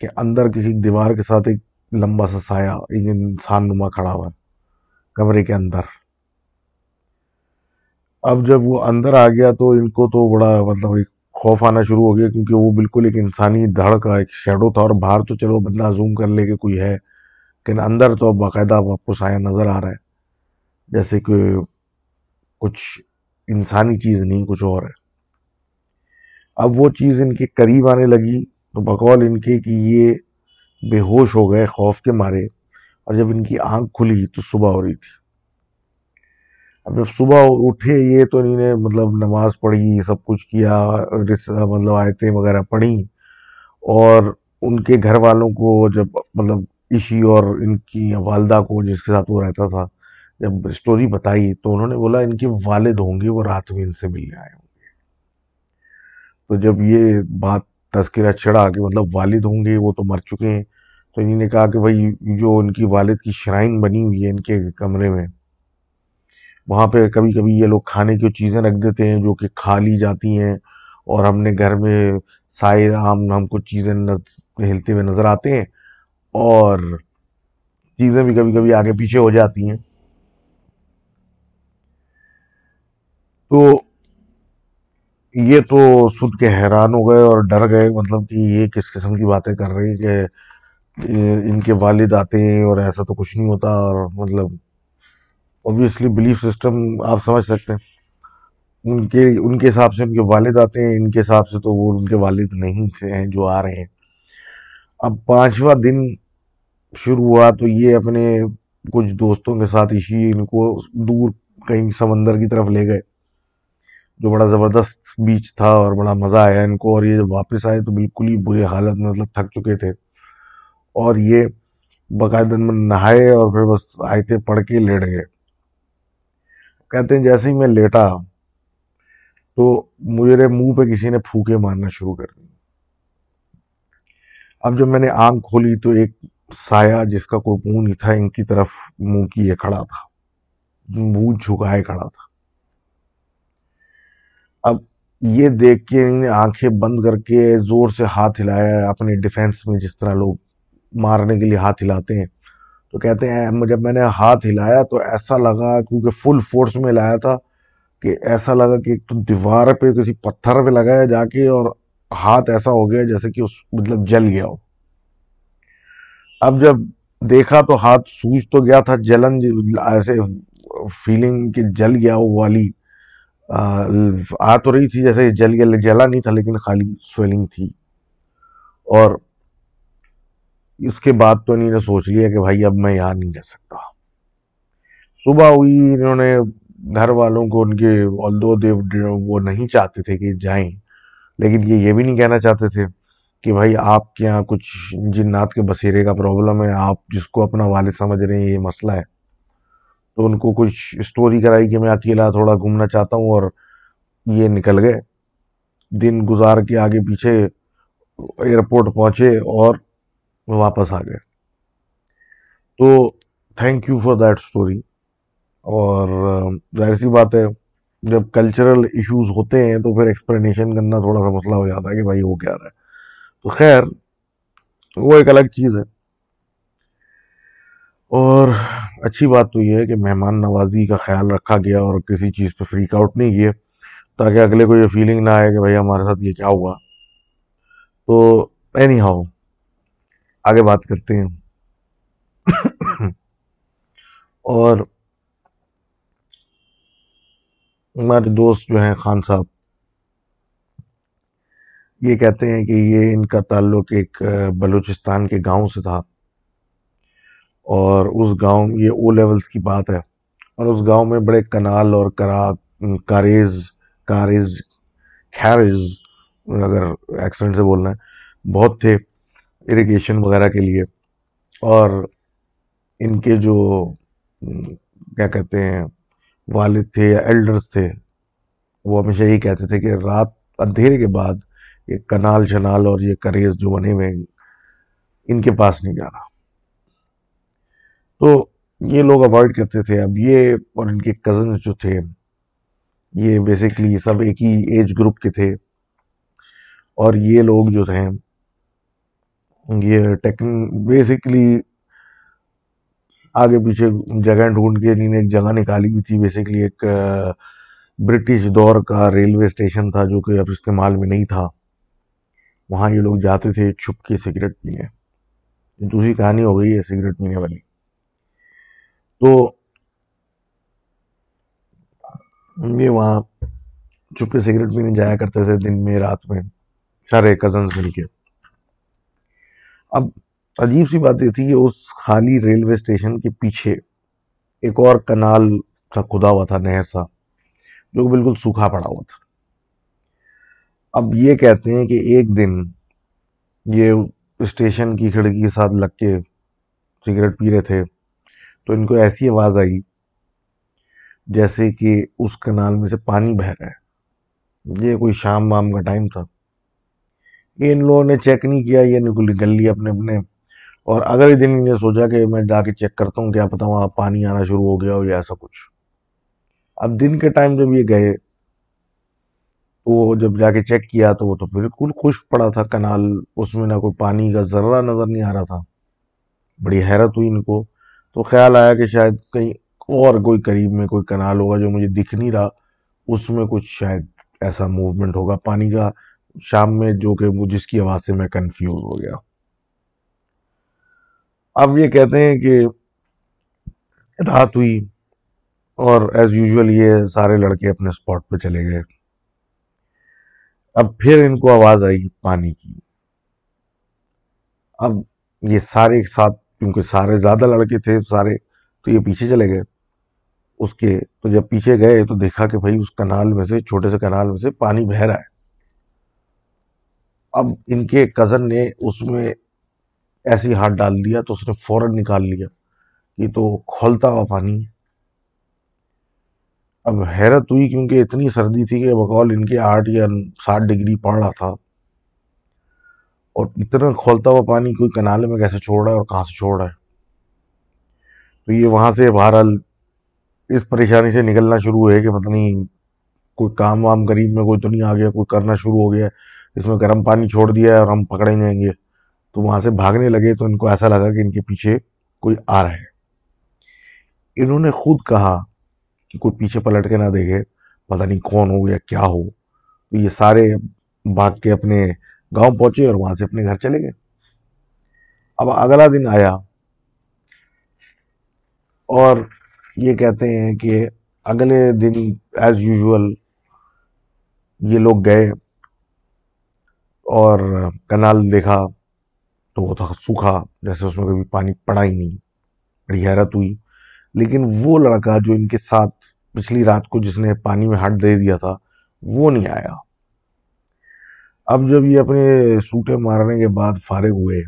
[0.00, 1.60] کے اندر کسی دیوار کے ساتھ ایک
[1.92, 4.43] لمبا سا سایہ، ایک انسان نما کھڑا ہوا۔ ہے
[5.14, 5.80] کمرے کے اندر۔
[8.22, 11.82] اب جب وہ اندر آ گیا تو ان کو تو بڑا مطلب ایک خوف آنا
[11.82, 15.20] شروع ہو گیا کیونکہ وہ بالکل ایک انسانی دھڑ کا ایک شیڈو تھا اور باہر
[15.20, 19.04] تو چلو بندہ زوم کر لے کہ کوئی ہے، لیکن اندر تو اب باقاعدہ آپ
[19.04, 20.02] کو سایہ نظر آ رہا ہے۔
[20.88, 21.56] جیسے کہ
[22.60, 23.00] کچھ
[23.48, 24.92] انسانی چیز نہیں، کچھ اور ہے۔
[26.56, 30.14] اب وہ چیز ان کے قریب آنے لگی تو بقول ان کے کہ یہ
[30.90, 32.63] بے ہوش ہو گئے، خوف کے مارے۔
[33.04, 35.24] اور جب ان کی آنکھ کھلی تو صبح ہو رہی تھی۔
[36.84, 40.90] اب جب صبح اٹھے یہ تو انہیں نے مطلب نماز پڑھی، سب کچھ کیا
[41.48, 43.02] مطلب آیتیں وغیرہ پڑھی۔
[43.80, 44.22] اور
[44.62, 46.58] ان کے گھر والوں کو جب مطلب
[46.90, 49.86] ایشی اور ان کی والدہ کو جس کے ساتھ وہ رہتا تھا،
[50.40, 53.82] جب اسٹوری بتائی تو انہوں نے بولا ان کے والد ہوں گے، وہ رات میں
[53.82, 54.84] ان سے ملنے آئے ہوں گے۔
[56.48, 57.60] تو جب یہ بات
[57.92, 60.64] تذکرہ چڑھا کہ مطلب والد ہوں گے، وہ تو مر چکے ہیں۔
[61.16, 64.30] تو انہیں نے کہا کہ بھائی جو ان کی والد کی شرائن بنی ہوئی ہے
[64.30, 65.26] ان کے کمرے میں،
[66.68, 69.78] وہاں پہ کبھی کبھی یہ لوگ کھانے کی چیزیں رکھ دیتے ہیں جو کہ کھا
[69.78, 70.52] لی جاتی ہیں
[71.06, 71.98] اور ہم نے گھر میں
[72.52, 73.92] سائے عام ہم کچھ چیزیں
[74.62, 75.64] ہلتے ہوئے نظر آتے ہیں
[76.34, 76.78] اور
[77.98, 79.76] چیزیں بھی کبھی کبھی آگے پیچھے ہو جاتی ہیں۔
[83.50, 83.60] تو
[85.34, 89.14] یہ تو سن کے حیران ہو گئے اور ڈر گئے مطلب کہ یہ کس قسم
[89.14, 90.16] کی باتیں کر رہے ہیں کہ
[90.96, 94.46] ان کے والد آتے ہیں اور ایسا تو کچھ نہیں ہوتا اور مطلب
[95.62, 97.94] اوبیسلی بلیف سسٹم آپ سمجھ سکتے ہیں۔
[98.84, 101.58] ان کے ان کے حساب سے ان کے والد آتے ہیں، ان کے حساب سے
[101.58, 103.86] تو وہ ان کے والد نہیں تھے ہیں جو آ رہے ہیں۔
[104.98, 106.00] اب پانچواں دن
[106.96, 108.40] شروع ہوا تو یہ اپنے
[108.92, 111.30] کچھ دوستوں کے ساتھ اسی ان کو دور
[111.68, 113.00] کہیں سمندر کی طرف لے گئے۔
[114.18, 117.66] جو بڑا زبردست بیچ تھا اور بڑا مزہ آیا ان کو اور یہ جب واپس
[117.66, 120.03] آئے تو بالکل ہی برے حالت میں مطلب تھک چکے تھے۔
[120.94, 121.46] اور یہ
[122.10, 125.24] باقاعدہ میں نہائے اور پھر بس آئے پڑھ کے لیٹ گئے۔
[126.90, 128.08] کہتے ہیں جیسے ہی میں لیٹا
[129.56, 132.46] تو میرے منہ پہ کسی نے پھوکے مارنا شروع کر دی
[134.60, 136.12] اب جب میں نے آنکھ کھولی تو ایک
[136.52, 140.14] سایہ جس کا کوئی منہ نہیں تھا، ان کی طرف منہ کیے کھڑا تھا۔
[140.88, 142.34] منہ جھکائے کھڑا تھا۔
[144.62, 144.76] اب
[145.20, 149.80] یہ دیکھ کے انہیں آنکھیں بند کر کے زور سے ہاتھ ہلایا، اپنے ڈیفینس میں
[149.80, 150.36] جس طرح لوگ
[150.94, 152.26] مارنے کے لیے ہاتھ ہلاتے ہیں۔
[152.92, 156.92] تو کہتے ہیں جب میں نے ہاتھ ہلایا تو ایسا لگا کیونکہ فل فورس میں
[156.92, 157.36] لایا تھا
[158.02, 161.66] کہ ایسا لگا کہ ایک تو دیوار پہ کسی پتھر پہ لگایا جا کے اور
[162.24, 164.54] ہاتھ ایسا ہو گیا جیسے کہ اس مطلب جل گیا ہو۔
[166.40, 166.76] اب جب
[167.20, 169.38] دیکھا تو ہاتھ سوج تو گیا تھا، جلن
[169.86, 170.14] ایسے
[171.04, 172.70] فیلنگ کہ جل گیا ہو والی،
[174.40, 177.70] آ تو رہی تھی جیسے جل گیا، جلا نہیں تھا لیکن خالی سویلنگ تھی۔
[178.84, 179.16] اور
[180.88, 183.42] اس کے بعد تو انہیں نے سوچ لیا کہ بھائی اب میں یہاں نہیں رہ
[183.44, 183.76] سکتا۔
[185.24, 186.36] صبح ہوئی، انہوں نے
[186.96, 187.92] گھر والوں کو ان کے
[188.40, 188.78] دو دیو
[189.26, 190.70] وہ نہیں چاہتے تھے کہ جائیں،
[191.38, 192.86] لیکن یہ یہ بھی نہیں کہنا چاہتے تھے
[193.44, 197.42] کہ بھائی آپ کے یہاں کچھ جنات کے بسیرے کا پرابلم ہے، آپ جس کو
[197.42, 199.02] اپنا والد سمجھ رہے ہیں، یہ مسئلہ ہے۔
[200.16, 203.50] تو ان کو کچھ اسٹوری کرائی کہ میں اکیلا تھوڑا گھومنا چاہتا ہوں اور
[204.26, 205.00] یہ نکل گئے۔
[205.92, 207.32] دن گزار کے آگے پیچھے
[208.38, 209.74] ایئرپورٹ پہنچے اور
[210.46, 211.16] وہ واپس آ گئے۔
[212.78, 213.10] تو
[213.56, 214.78] thank you for that story
[215.62, 216.08] اور
[216.76, 217.44] ظاہر سی بات ہے،
[218.02, 221.94] جب کلچرل ایشوز ہوتے ہیں تو پھر ایکسپلینیشن کرنا تھوڑا سا مسئلہ ہو جاتا ہے
[221.94, 222.70] کہ بھائی وہ کیا رہا ہے۔
[223.42, 223.82] تو خیر،
[224.96, 225.82] وہ ایک الگ چیز ہے۔
[228.08, 228.48] اور
[229.02, 232.56] اچھی بات تو یہ ہے کہ مہمان نوازی کا خیال رکھا گیا اور کسی چیز
[232.56, 233.52] پہ فریک آؤٹ نہیں کیے،
[234.18, 236.74] تاکہ اگلے کو یہ فیلنگ نہ آئے کہ بھائی ہمارے ساتھ یہ کیا ہوا۔
[238.06, 239.22] تو اینی ہاؤ
[240.44, 241.28] آگے بات کرتے ہیں۔
[244.42, 244.76] اور
[247.96, 249.44] ہمارے دوست جو ہیں خان صاحب،
[252.00, 254.22] یہ کہتے ہیں کہ یہ ان کا تعلق ایک
[254.58, 255.96] بلوچستان کے گاؤں سے تھا۔
[257.62, 259.98] اور اس گاؤں، یہ او لیولز کی بات ہے۔
[260.56, 262.50] اور اس گاؤں میں بڑے کنال اور کرا،
[263.06, 263.72] کاریز
[264.04, 264.58] کاریز،
[265.32, 265.96] کھیریز،
[266.46, 266.82] اگر
[267.22, 267.94] ایکسنٹ سے بولنا ہے،
[268.52, 269.13] بہت تھے۔
[269.68, 270.82] اریگیشن وغیرہ کے لیے
[271.60, 272.04] اور
[273.00, 273.88] ان کے جو،
[275.16, 275.84] کیا کہتے ہیں،
[276.48, 277.88] والد تھے یا ایلڈرز تھے،
[278.84, 280.26] وہ ہمیشہ یہی کہتے تھے کہ رات
[280.58, 281.34] اندھیرے کے بعد
[281.88, 284.08] یہ کنال شنال اور یہ کریز جو بنے ہوئے
[285.28, 286.18] ان کے پاس نہیں جانا۔
[288.20, 288.46] تو
[288.80, 292.00] یہ لوگ اوائڈ کرتے تھے۔ اب یہ اور ان کے کزنز جو تھے،
[293.12, 295.54] یہ بیسکلی سب ایک ہی ایج گروپ کے تھے۔
[296.96, 298.08] اور یہ لوگ جو تھے
[299.68, 301.60] یہ ٹیکن بیسکلی
[303.34, 303.88] آگے پیچھے
[304.22, 306.84] جگہ ڈھونڈ کے انہیں ایک جگہ نکالی ہوئی تھی بیسکلی ایک
[307.98, 311.48] برٹش دور کا ریلوے اسٹیشن تھا جو کہ اب استعمال میں نہیں تھا۔
[312.70, 314.82] وہاں یہ لوگ جاتے تھے چھپ کے سگریٹ پینے۔
[315.86, 317.58] دوسری کہانی ہو گئی ہے سگریٹ پینے والی۔
[319.20, 319.50] تو
[322.80, 323.20] یہ وہاں
[324.16, 326.40] چھپ کے سگریٹ پینے جایا کرتے تھے دن میں، رات میں،
[327.10, 328.13] سارے کزنز مل کے۔
[329.96, 330.02] اب
[330.58, 333.72] عجیب سی بات یہ تھی کہ اس خالی ریلوے اسٹیشن کے پیچھے
[334.62, 335.42] ایک اور کنال
[335.94, 337.02] سا کھدا ہوا تھا، نہر سا،
[337.92, 339.24] جو بالکل سوکھا پڑا ہوا تھا۔
[340.92, 342.50] اب یہ کہتے ہیں کہ ایک دن
[343.74, 343.92] یہ
[344.40, 346.18] اسٹیشن کی کھڑکی کے ساتھ لگ کے
[347.06, 347.84] سگریٹ پی رہے تھے،
[348.66, 349.80] تو ان کو ایسی آواز آئی
[351.26, 353.84] جیسے کہ اس کنال میں سے پانی بہ رہا ہے۔
[354.64, 356.33] یہ کوئی شام وام کا ٹائم تھا۔
[357.58, 360.16] ان لوگوں نے چیک نہیں کیا، یہ نکل نکل لیا اپنے اپنے۔
[360.84, 363.66] اور اگر ہی دن انہیں سوچا کہ میں جا کے چیک کرتا ہوں، کیا پتا
[363.66, 365.70] وہاں پانی آنا شروع ہو گیا ہو یا ایسا کچھ۔
[366.76, 368.14] اب دن کے ٹائم جب یہ گئے
[369.86, 373.00] وہ جب جا کے چیک کیا تو وہ تو بالکل خشک پڑا تھا، کنال۔
[373.36, 375.60] اس میں نہ کوئی پانی کا ذرہ نظر نہیں آ رہا تھا۔
[376.62, 377.64] بڑی حیرت ہوئی ان کو۔
[378.14, 379.50] تو خیال آیا کہ شاید کہیں
[379.88, 382.48] اور کوئی قریب میں کوئی کنال ہوگا جو مجھے دکھ نہیں رہا۔
[383.08, 384.06] اس میں کچھ شاید
[384.40, 385.90] ایسا موومنٹ ہوگا، پانی کا
[386.40, 389.16] شام میں جو کہ جس کی آواز سے میں کنفیوز ہو گیا۔
[391.54, 392.62] اب یہ کہتے ہیں کہ
[394.26, 394.84] رات ہوئی
[395.74, 398.82] اور ایز یوزول یہ سارے لڑکے اپنے اسپاٹ پہ چلے گئے۔
[400.74, 402.78] اب پھر ان کو آواز آئی پانی کی۔
[404.78, 404.90] اب
[405.42, 408.38] یہ سارے ایک ساتھ کیونکہ سارے زیادہ لڑکے تھے، سارے
[408.84, 409.60] تو یہ پیچھے چلے گئے۔
[410.58, 413.90] اس کے تو جب پیچھے گئے تو دیکھا کہ بھائی اس کنال میں سے، چھوٹے
[413.90, 415.33] سے کنال میں سے پانی بہ رہا ہے۔
[417.34, 419.34] اب ان کے کزن نے اس میں
[420.24, 422.46] ایسی ہاتھ ڈال دیا تو اس نے فوراً نکال لیا
[423.18, 424.70] یہ تو کھولتا ہوا پانی ہے۔
[426.84, 430.06] اب حیرت ہوئی کیونکہ اتنی سردی تھی کہ بقول ان کے آٹھ یا
[430.46, 431.46] ساٹھ ڈگری پڑ رہا تھا۔
[433.32, 436.34] اور اتنا کھولتا ہوا پانی کوئی کنالے میں کیسے چھوڑ رہا ہے اور کہاں سے
[436.34, 436.84] چھوڑ رہا ہے؟
[438.46, 439.56] تو یہ وہاں سے بہرحال
[440.48, 442.64] اس پریشانی سے نکلنا شروع ہوئے کہ پتہ نہیں
[443.34, 446.08] کوئی کام وام قریب میں کوئی تو نہیں آ گیا، کوئی کرنا شروع ہو گیا۔
[446.54, 448.70] اس میں گرم پانی چھوڑ دیا ہے اور ہم پکڑیں جائیں گے۔
[449.32, 451.78] تو وہاں سے بھاگنے لگے تو ان کو ایسا لگا کہ ان کے پیچھے
[452.20, 452.94] کوئی آ رہا ہے۔
[454.36, 455.38] انہوں نے خود کہا
[456.08, 457.42] کہ کوئی پیچھے پلٹ کے نہ دیکھے،
[457.86, 459.30] پتہ نہیں کون ہو یا کیا ہو۔
[459.90, 460.56] تو یہ سارے
[461.14, 461.86] بھاگ کے اپنے
[462.36, 463.90] گاؤں پہنچے اور وہاں سے اپنے گھر چلے گئے۔
[465.38, 466.34] اب اگلا دن آیا
[468.86, 469.16] اور
[469.76, 470.88] یہ کہتے ہیں کہ
[471.24, 471.92] اگلے دن
[472.36, 473.14] ایز یوزول
[474.60, 475.30] یہ لوگ گئے۔
[477.04, 478.66] اور کنال دیکھا
[479.54, 482.16] تو وہ تھا سوکھا، جیسے اس میں کبھی پانی پڑا ہی نہیں،
[482.88, 483.54] بڑی حیرت ہوئی۔
[484.14, 485.94] لیکن وہ لڑکا جو ان کے ساتھ
[486.32, 488.56] پچھلی رات کو جس نے پانی میں ہاتھ دے دیا تھا،
[489.02, 489.74] وہ نہیں آیا۔
[491.46, 494.42] اب جب یہ اپنے سوٹے مارنے کے بعد فارغ ہوئے،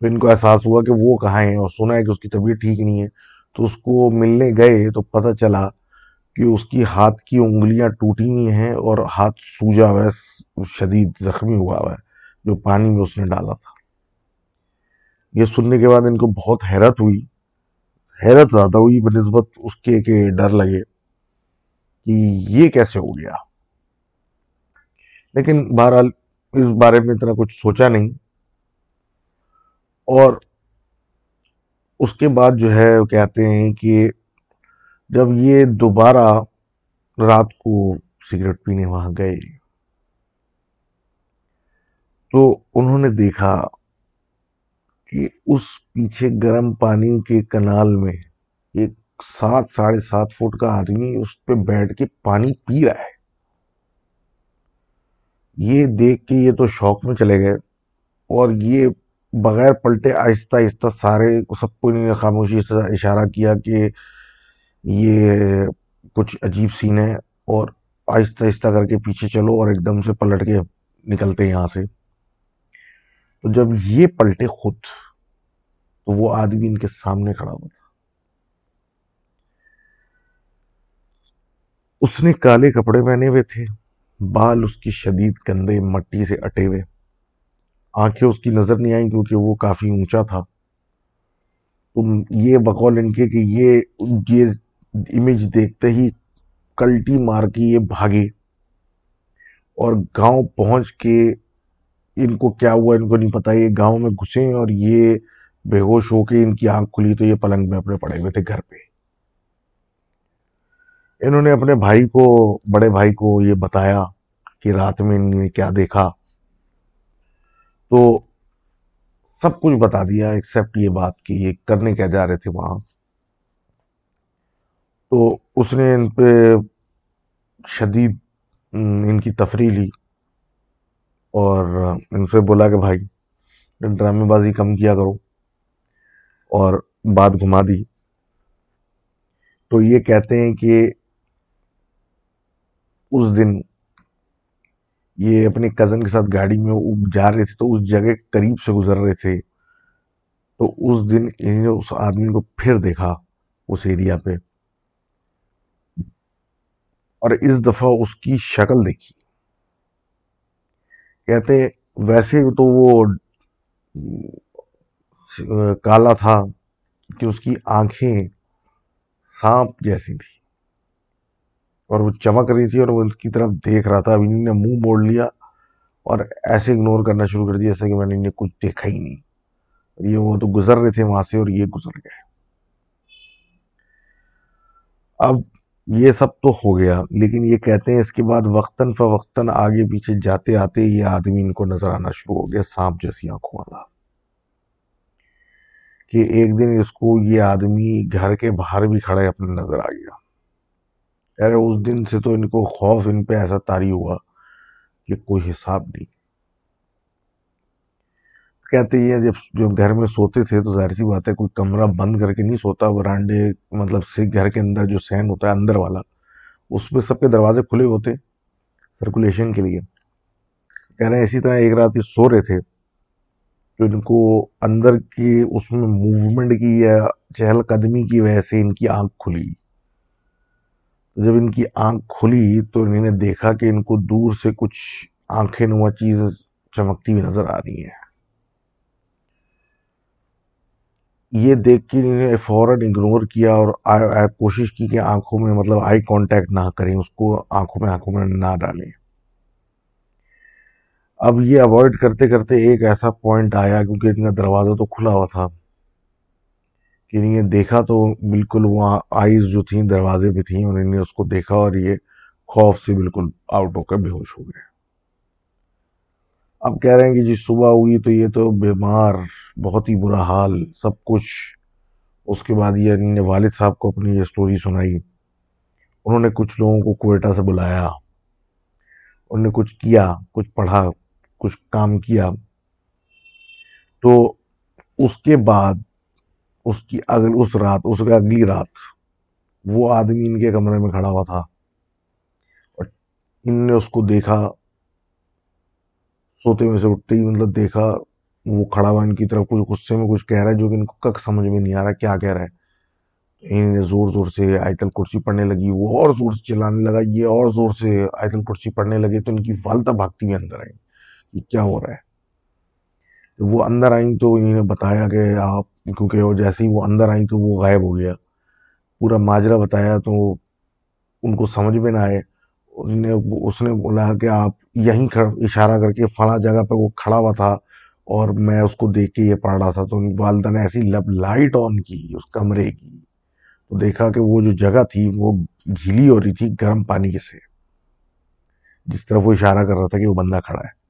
[0.00, 2.28] تو ان کو احساس ہوا کہ وہ کہاں ہیں اور سنا ہے کہ اس کی
[2.28, 3.08] طبیعت ٹھیک نہیں ہے۔
[3.56, 5.68] تو اس کو ملنے گئے تو پتہ چلا
[6.36, 10.08] کہ اس کی ہاتھ کی انگلیاں ٹوٹی ہوئی ہیں اور ہاتھ سوجا ہوا ہے،
[10.64, 11.96] شدید زخمی ہوا ہوا ہے،
[12.44, 13.74] جو پانی میں اس نے ڈالا تھا۔
[15.32, 17.20] یہ سننے کے بعد ان کو بہت حیرت ہوئی۔
[18.24, 20.82] حیرت زیادہ ہوئی بنسبت اس کے کہ ڈر لگے
[22.04, 22.10] کہ
[22.50, 23.32] یہ کیسے ہو گیا۔
[25.34, 26.06] لیکن بہرحال
[26.52, 28.08] اس بارے میں اتنا کچھ سوچا نہیں۔
[30.06, 30.32] اور
[32.00, 34.10] اس کے بعد جو ہے کہتے ہیں کہ
[35.10, 36.28] جب یہ دوبارہ
[37.18, 37.94] رات کو
[38.30, 39.34] سگریٹ پینے وہاں گئے،
[42.32, 43.54] تو انہوں نے دیکھا
[45.12, 45.62] کہ اس
[45.92, 48.12] پیچھے گرم پانی کے کنال میں
[48.74, 53.12] ایک سات، ساڑھے سات فٹ کا آدمی اس پہ بیٹھ کے پانی پی رہا ہے۔
[55.58, 57.54] یہ دیکھ کے یہ تو شوق میں چلے گئے
[58.30, 58.88] اور یہ
[59.32, 63.88] بغیر پلٹے آہستہ آہستہ سارے سب کو انہوں نے خاموشی سے اشارہ کیا کہ
[64.84, 65.32] یہ
[66.12, 67.68] کچھ عجیب سین ہے اور
[68.06, 70.58] آہستہ آہستہ کر کے پیچھے چلو اور ایک دم سے پلٹ کے
[71.04, 71.86] نکلتے یہاں سے۔
[73.42, 74.74] تو جب یہ پلٹے خود،
[76.04, 77.84] تو وہ آدمی ان کے سامنے کھڑا ہوا تھا۔
[82.00, 83.64] اس نے کالے کپڑے پہنے ہوئے تھے،
[84.32, 86.80] بال اس کی شدید گندے مٹی سے اٹے ہوئے۔
[87.94, 90.40] آنکھیں اس کی نظر نہیں آئیں کیونکہ وہ کافی اونچا تھا۔
[91.94, 93.80] تو یہ بقول ان کے کہ یہ
[94.28, 94.46] یہ
[94.94, 96.10] امیج دیکھتے ہی
[96.76, 98.24] کلٹی مار کے یہ بھاگے
[99.78, 101.32] اور گاؤں پہنچ کے
[102.16, 105.14] ان کو کیا ہوا ان کو نہیں پتا، یہ گاؤں میں گھسے اور یہ
[105.64, 108.30] بے ہوش ہو کے ان کی آنکھ کھلی تو یہ پلنگ میں اپنے پڑے ہوئے
[108.30, 108.76] تھے گھر پہ۔
[111.20, 114.04] انہوں نے اپنے بھائی کو، بڑے بھائی کو یہ بتایا
[114.62, 116.10] کہ رات میں انہوں نے کیا دیکھا۔
[117.90, 118.18] تو
[119.26, 122.78] سب کچھ بتا دیا ایکسپٹ یہ بات کہ یہ کرنے کیا جا رہے تھے وہاں۔
[125.10, 126.56] تو اس نے ان پہ
[127.68, 128.16] شدید
[128.72, 129.86] ان کی تفریح لی
[131.34, 131.64] اور
[132.10, 132.98] ان سے بولا کہ بھائی،
[133.96, 135.12] ڈرامے بازی کم کیا کرو
[136.52, 136.74] اور
[137.16, 137.84] بات گھما دی۔
[139.70, 140.90] تو یہ کہتے ہیں کہ
[143.12, 143.60] اس دن
[145.18, 146.74] یہ اپنے کزن کے ساتھ گاڑی میں
[147.14, 149.40] جا رہے تھے تو اس جگہ قریب سے گزر رہے تھے۔
[150.58, 153.14] تو اس دن انہوں نے اس آدمی کو پھر دیکھا
[153.68, 154.53] اس ایریا پہ۔
[157.24, 159.12] اور اس دفعہ اس کی شکل دیکھی۔
[161.26, 163.12] کہتے ویسے تو وہ،
[165.74, 166.42] کالا تھا
[167.20, 168.28] کہ اس کی آنکھیں
[169.24, 170.38] سانپ جیسی تھی۔
[171.86, 174.44] اور وہ چمک رہی تھی اور وہ اس کی طرف دیکھ رہا تھا۔ اب انہیں
[174.44, 175.24] نے منہ موڑ لیا
[176.02, 178.98] اور ایسے اگنور کرنا شروع کر دیا جیسے کہ میں نے انہیں کچھ دیکھا ہی
[178.98, 179.16] نہیں۔
[179.98, 182.24] یہ وہ تو گزر رہے تھے وہاں سے اور یہ گزر گئے۔
[185.18, 185.34] اب
[185.86, 189.88] یہ سب تو ہو گیا، لیکن یہ کہتے ہیں اس کے بعد وقتاً فوقتاً آگے
[189.88, 193.60] پیچھے جاتے آتے یہ آدمی ان کو نظر آنا شروع ہو گیا، سانپ جیسی آنکھوں
[193.60, 193.82] والا۔
[196.08, 199.92] کہ ایک دن اس کو یہ آدمی گھر کے باہر بھی کھڑے اپنے نظر آ
[199.92, 200.14] گیا۔
[201.46, 204.16] ارے، اس دن سے تو ان کو خوف، ان پہ ایسا تاری ہوا
[205.06, 206.23] کہ کوئی حساب نہیں۔
[208.74, 211.86] کہتے ہیں، جب جو گھر میں سوتے تھے تو ظاہر سی بات ہے، کوئی کمرہ
[211.98, 215.52] بند کر کے نہیں سوتا برانڈے مطلب سے گھر کے اندر جو سین ہوتا ہے،
[215.52, 216.00] اندر والا،
[216.70, 218.10] اس پہ سب کے دروازے کھلے ہوتے
[219.00, 219.80] سرکولیشن کے لیے۔
[220.98, 222.60] کہہ رہے ہیں، اسی طرح ایک رات یہ سو رہے تھے
[223.78, 226.96] تو ان کو اندر کی، اس میں موومنٹ کی یا
[227.34, 229.50] چہل قدمی کی وجہ سے ان کی آنکھ کھلی۔
[231.16, 234.80] جب ان کی آنکھ کھلی تو انہوں نے دیکھا کہ ان کو دور سے کچھ
[235.28, 236.22] آنکھیں نما چیز
[236.72, 238.03] چمکتی ہوئی نظر آ رہی ہیں۔
[241.34, 243.68] یہ دیکھ کے انہوں نے فوراً اگنور کیا اور
[244.28, 248.14] کوشش کی کہ آنکھوں میں مطلب آئی کانٹیکٹ نہ کریں، اس کو آنکھوں میں آنکھوں
[248.14, 248.90] میں نہ ڈالیں۔
[251.18, 255.10] اب یہ اوائڈ کرتے کرتے ایک ایسا پوائنٹ آیا کیونکہ ان کا دروازہ تو کھلا
[255.10, 255.46] ہوا تھا۔
[257.08, 261.12] کہ انہیں دیکھا تو بالکل وہاں آئیز جو تھیں، دروازے پہ تھیں، انہوں نے اس
[261.12, 261.96] کو دیکھا اور یہ
[262.46, 264.73] خوف سے بالکل آؤٹ ہو کر بے ہوش ہو گئے۔
[266.64, 269.14] اب کہہ رہے ہیں کہ جی صبح ہوئی تو یہ تو بیمار،
[269.62, 271.58] بہت ہی برا حال، سب کچھ۔
[272.26, 274.96] اس کے بعد یہ نے والد صاحب کو اپنی یہ سٹوری سنائی۔
[276.04, 277.86] انہوں نے کچھ لوگوں کو کوئٹہ سے بلایا۔
[279.30, 280.84] انہوں نے کچھ کیا، کچھ پڑھا،
[281.38, 282.30] کچھ کام کیا۔
[284.02, 284.32] تو
[284.98, 285.74] اس کے بعد،
[286.64, 288.66] اس کی اگل، اس رات، اس کے اگلی رات،
[289.64, 291.38] وہ آدمی ان کے کمرے میں کھڑا ہوا تھا۔
[292.78, 292.84] اور
[293.44, 294.48] ان نے اس کو دیکھا۔
[296.44, 297.94] سوتے میں سے اٹھتے ہی مطلب دیکھا،
[298.46, 300.74] وہ کھڑا ہوا ان کی طرف کچھ غصے میں کچھ کہہ رہا ہے جو کہ
[300.74, 302.64] ان کو کک سمجھ میں نہیں آ رہا کیا کہہ رہا ہے۔
[303.42, 306.98] انہوں نے زور زور سے آیت الکرسی پڑھنے لگی، وہ اور زور سے چلانے لگا،
[307.06, 310.56] یہ اور زور سے آیت الکرسی پڑھنے لگے تو ان کی والدہ بھاگتی ہوئی اندر
[310.56, 310.84] آئیں۔
[311.32, 311.96] کہ کیا ہو رہا ہے؟
[313.38, 317.08] وہ اندر آئیں تو انہوں نے بتایا کہ آپ، کیونکہ وہ جیسے ہی وہ اندر
[317.08, 318.14] آئیں تو وہ غائب ہو گیا۔
[318.98, 320.32] پورا ماجرا بتایا تو
[321.22, 322.20] ان کو سمجھ میں نہ آئے۔
[323.46, 327.32] اس نے بولا کہ آپ یہیں اشارہ کر کے فلاں جگہ پہ وہ کھڑا ہوا
[327.32, 327.52] تھا
[328.04, 331.10] اور میں اس کو دیکھ کے یہ پڑھ رہا تھا۔ تو والدہ نے ایسی لب
[331.10, 332.98] لائٹ آن کی اس کمرے کی۔
[333.68, 335.32] تو دیکھا کہ وہ جو جگہ تھی وہ
[335.68, 337.38] گھیلی ہو رہی تھی گرم پانی کے سے۔
[338.86, 340.84] جس طرف وہ اشارہ کر رہا تھا کہ وہ بندہ کھڑا ہے۔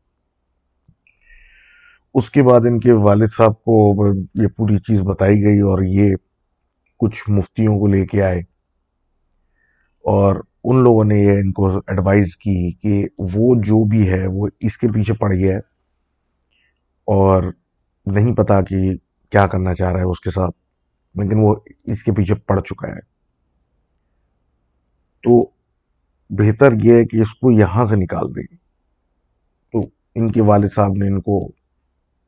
[2.15, 6.15] اس کے بعد ان کے والد صاحب کو یہ پوری چیز بتائی گئی اور یہ
[6.99, 8.39] کچھ مفتیوں کو لے کے آئے۔
[10.05, 14.49] اور ان لوگوں نے یہ ان کو ایڈوائز کی کہ وہ جو بھی ہے وہ
[14.61, 15.59] اس کے پیچھے پڑ گیا ہے
[17.05, 17.43] اور
[18.07, 18.77] نہیں پتا کہ
[19.31, 20.57] کیا کرنا چاہ رہا ہے اس کے ساتھ،
[21.15, 23.01] لیکن وہ اس کے پیچھے پڑ چکا ہے۔
[25.23, 25.47] تو
[26.31, 28.57] بہتر یہ ہے کہ اس کو یہاں سے نکال دیں۔
[29.73, 29.81] تو
[30.15, 31.49] ان کے والد صاحب نے ان کو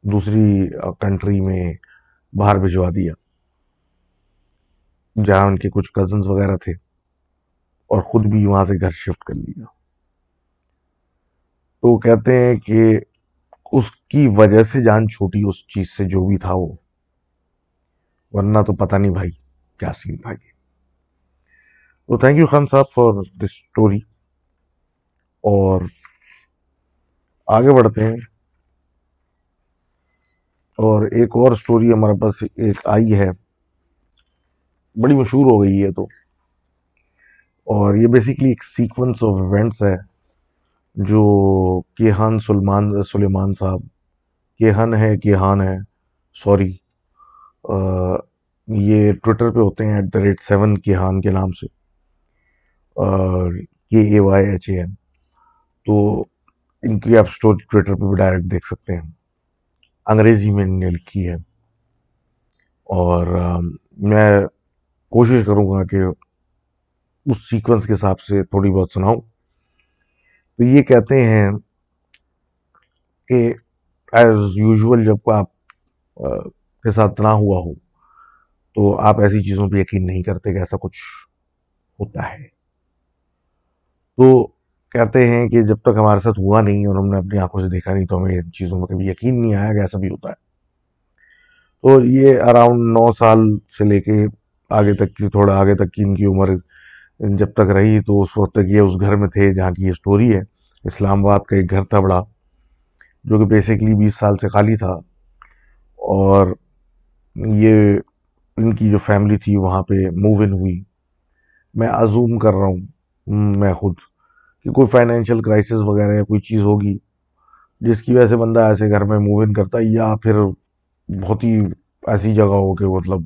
[0.03, 0.69] دوسری
[1.01, 1.75] کنٹری میں
[2.33, 3.13] باہر بھجوا دیا۔
[5.25, 6.86] جہاں ان کے کچھ کزنز وغیرہ تھے۔
[7.87, 9.65] اور خود بھی وہاں سے گھر شفٹ کر لیا۔
[11.83, 13.01] تو کہتے ہیں کہ
[13.73, 16.77] اس کی وجہ سے جان چھوٹی اس چیز سے جو بھی تھا وہ۔
[18.33, 19.31] ورنہ تو پتہ نہیں بھائی
[19.79, 20.37] کیا سین بھائی
[22.07, 23.99] تو تھینک یو خان صاحب فار دس اسٹوری
[25.41, 25.81] اور
[27.47, 28.17] آگے بڑھتے ہیں۔
[30.79, 33.31] اور ایک اور اسٹوری ہمارے پاس ایک آئی ہے۔
[35.03, 36.07] بڑی مشہور ہو گئی ہے تو۔
[37.67, 39.95] اور یہ بیسیکلی ایک سیکونس آف ایونٹس ہے
[40.97, 41.23] جو
[41.97, 43.81] کیہان سلمان، سلیمان صاحب
[44.61, 45.77] کیہن ہے، کیہان ہے
[46.37, 46.71] سوری
[48.69, 51.67] یہ ٹویٹر پہ ہوتے ہیں at the rate seven Kehan کے نام سے.
[52.97, 53.53] اور
[53.91, 54.95] K A Y H A N
[55.87, 55.99] تو
[56.83, 59.03] ان کی آپ اسٹوری ٹویٹر پہ بھی ڈائریکٹ دیکھ سکتے ہیں.
[60.07, 61.35] انگریزی میں نے لکھی ہے.
[62.89, 63.27] اور
[64.11, 64.31] میں
[65.13, 66.03] کوشش کروں گا کہ
[67.27, 69.21] اس سیکوینس کے حساب سے تھوڑی بہت سناؤں۔
[70.57, 71.51] تو یہ کہتے ہیں
[73.29, 73.55] کہ
[74.13, 75.49] ایز یوزول جب آپ
[76.83, 77.75] کے ساتھ نہ ہوا ہو،
[78.77, 80.99] تو آپ ایسی چیزوں پہ یقین نہیں کرتے کہ ایسا کچھ
[82.01, 82.45] ہوتا ہے۔
[84.17, 84.47] تو
[84.93, 87.69] کہتے ہیں کہ جب تک ہمارے ساتھ ہوا نہیں اور ہم نے اپنی آنکھوں سے
[87.69, 90.29] دیکھا نہیں تو ہمیں ان چیزوں میں کبھی یقین نہیں آیا کہ ایسا بھی ہوتا
[90.29, 90.35] ہے۔
[91.83, 93.39] تو یہ اراؤنڈ نو سال
[93.79, 94.27] سے لے کے
[94.71, 96.49] آگے تک کی، تھوڑا آگے تک کی، ان کی عمر
[97.21, 99.93] جب تک رہی تو اس وقت تک یہ اس گھر میں تھے جہاں کی یہ
[99.93, 100.41] سٹوری ہے۔
[100.85, 102.25] اسلام آباد کا ایک گھر تھا بڑا،
[103.25, 104.93] جو کہ بیسیکلی بیس سال سے خالی تھا۔
[105.99, 106.47] اور
[107.37, 107.99] یہ
[108.57, 110.83] ان کی جو فیملی تھی وہاں پہ موو ان ہوئی۔
[111.75, 113.95] میں ازوم کر رہا ہوں میں خود،
[114.65, 116.99] کہ کوئی فائنینشیل کرائسس وغیرہ یا کوئی چیز ہوگی
[117.81, 120.35] جس کی وجہ سے بندہ ایسے گھر میں موو ان کرتا ہے یا پھر
[121.23, 121.61] بہت ہی
[122.07, 123.21] ایسی جگہ ہو کہ مطلب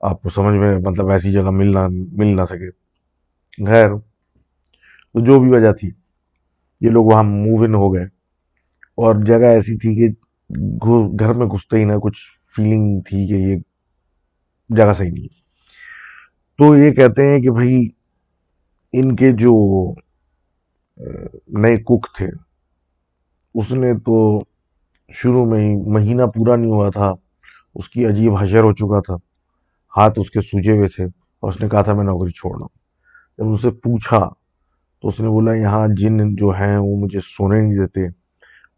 [0.00, 2.81] آپ کو سمجھ میں مطلب ایسی جگہ ملنا مل نہ سکے۔
[3.58, 3.88] غیر
[5.12, 5.90] تو جو بھی وجہ تھی،
[6.80, 8.04] یہ لوگ وہاں موو ان ہو گئے۔
[8.94, 10.08] اور جگہ ایسی تھی کہ
[11.20, 12.18] گھر میں گھستے ہی نہ، کچھ
[12.56, 13.56] فیلنگ تھی کہ یہ
[14.76, 15.28] جگہ صحیح نہیں
[16.58, 17.88] تو یہ کہتے ہیں کہ بھائی،
[18.92, 19.54] ان کے جو
[21.48, 22.28] نئے کک تھے،
[23.54, 24.40] اس نے تو
[25.10, 27.12] شروع میں ہی مہینہ پورا نہیں ہوا تھا،
[27.74, 29.14] اس کی عجیب حشر ہو چکا تھا۔
[29.96, 32.64] ہاتھ اس کے سوجے ہوئے تھے اور اس نے کہا تھا، میں نوکری چھوڑ رہا
[32.64, 32.81] ہوں۔
[33.42, 34.18] جب اسے پوچھا
[35.02, 38.00] تو اس نے بولا، یہاں جن جو ہیں وہ مجھے سونے نہیں دیتے۔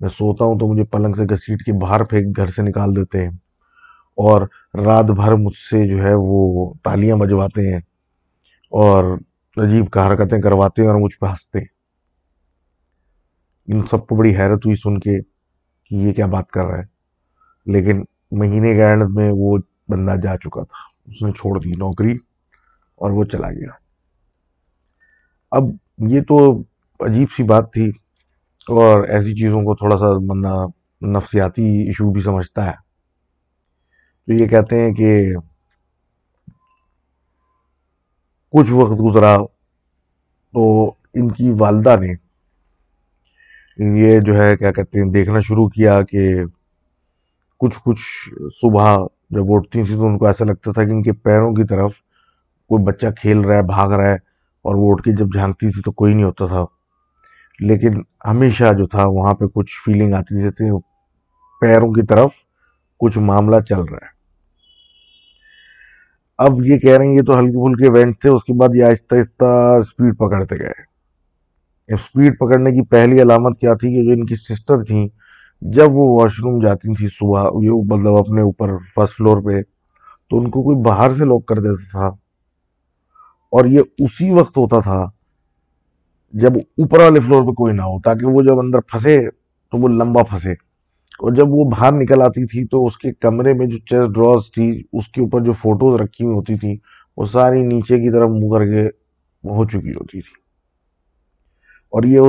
[0.00, 3.22] میں سوتا ہوں تو مجھے پلنگ سے گھسیٹ کے باہر پھینک گھر سے نکال دیتے
[3.22, 3.30] ہیں۔
[4.16, 4.42] اور
[4.84, 7.80] رات بھر مجھ سے جو ہے وہ تالیاں بجواتے ہیں
[8.70, 9.18] اور
[9.56, 11.66] عجیب کا حرکتیں کرواتے ہیں اور مجھ پہ ہنستے ہیں۔
[13.66, 15.20] ان سب کو بڑی حیرت ہوئی سن کے
[15.84, 16.84] کہ یہ کیا بات کر رہا ہے۔
[17.66, 19.58] لیکن مہینے کے اینڈ میں وہ
[19.88, 22.18] بندہ جا چکا تھا۔ اس نے چھوڑ دی نوکری
[22.96, 23.84] اور وہ چلا گیا۔
[25.57, 25.64] اب
[25.98, 26.62] یہ تو
[27.00, 27.88] عجیب سی بات تھی
[28.68, 30.66] اور ایسی چیزوں کو تھوڑا سا بندہ
[31.07, 32.72] نفسیاتی ایشو بھی سمجھتا ہے۔
[34.26, 35.36] تو یہ کہتے ہیں کہ
[38.52, 39.36] کچھ وقت گزرا
[40.52, 42.12] تو ان کی والدہ نے
[44.05, 46.44] یہ جو ہے کیا کہتے ہیں، دیکھنا شروع کیا کہ
[47.59, 48.96] کچھ کچھ صبح
[49.30, 51.92] جب اٹھتی تھیں تو ان کو ایسا لگتا تھا کہ ان کے پیروں کی طرف
[52.66, 54.34] کوئی بچہ کھیل رہا ہے، بھاگ رہا ہے۔
[54.64, 56.64] اور وہ اٹھ کے جب جھانکتی تھی تو کوئی نہیں ہوتا تھا۔
[57.60, 57.92] لیکن
[58.24, 60.70] ہمیشہ جو تھا وہاں پہ کچھ فیلنگ آتی تھی، جیسے
[61.60, 62.30] پیروں کی طرف
[62.98, 64.14] کچھ معاملہ چل رہا ہے۔
[66.38, 68.84] اب یہ کہہ رہے ہیں، یہ تو ہلکے پھلکے ایونٹ تھے، اس کے بعد یہ
[68.84, 69.44] آہستہ آہستہ
[69.80, 70.94] اسپیڈ پکڑتے گئے۔
[71.94, 75.08] اسپیڈ پکڑنے کی پہلی علامت کیا تھی کہ جو ان کی سسٹر تھیں،
[75.60, 79.62] جب وہ واش روم جاتی تھیں صبح، یہ مطلب اپنے اوپر فرسٹ فلور پہ،
[80.30, 82.23] تو ان کو کوئی باہر سے لاک کر دیتا تھا۔
[83.55, 85.07] اور یہ اسی وقت ہوتا تھا
[86.32, 89.30] جب اوپر والے فلور پہ کوئی نہ ہو، تاکہ وہ جب اندر پھنسے
[89.70, 90.52] تو وہ لمبا پھنسے۔
[91.18, 94.50] اور جب وہ باہر نکل آتی تھی تو اس کے کمرے میں جو چیس ڈراز
[94.55, 96.78] تھی، اس کے اوپر جو فوٹوز رکھی ہوئی ہوتی تھی،
[97.16, 98.86] وہ ساری نیچے کی طرف منہ کر کے
[99.48, 100.42] ہو چکی ہوتی تھی۔
[101.90, 102.20] اور یہ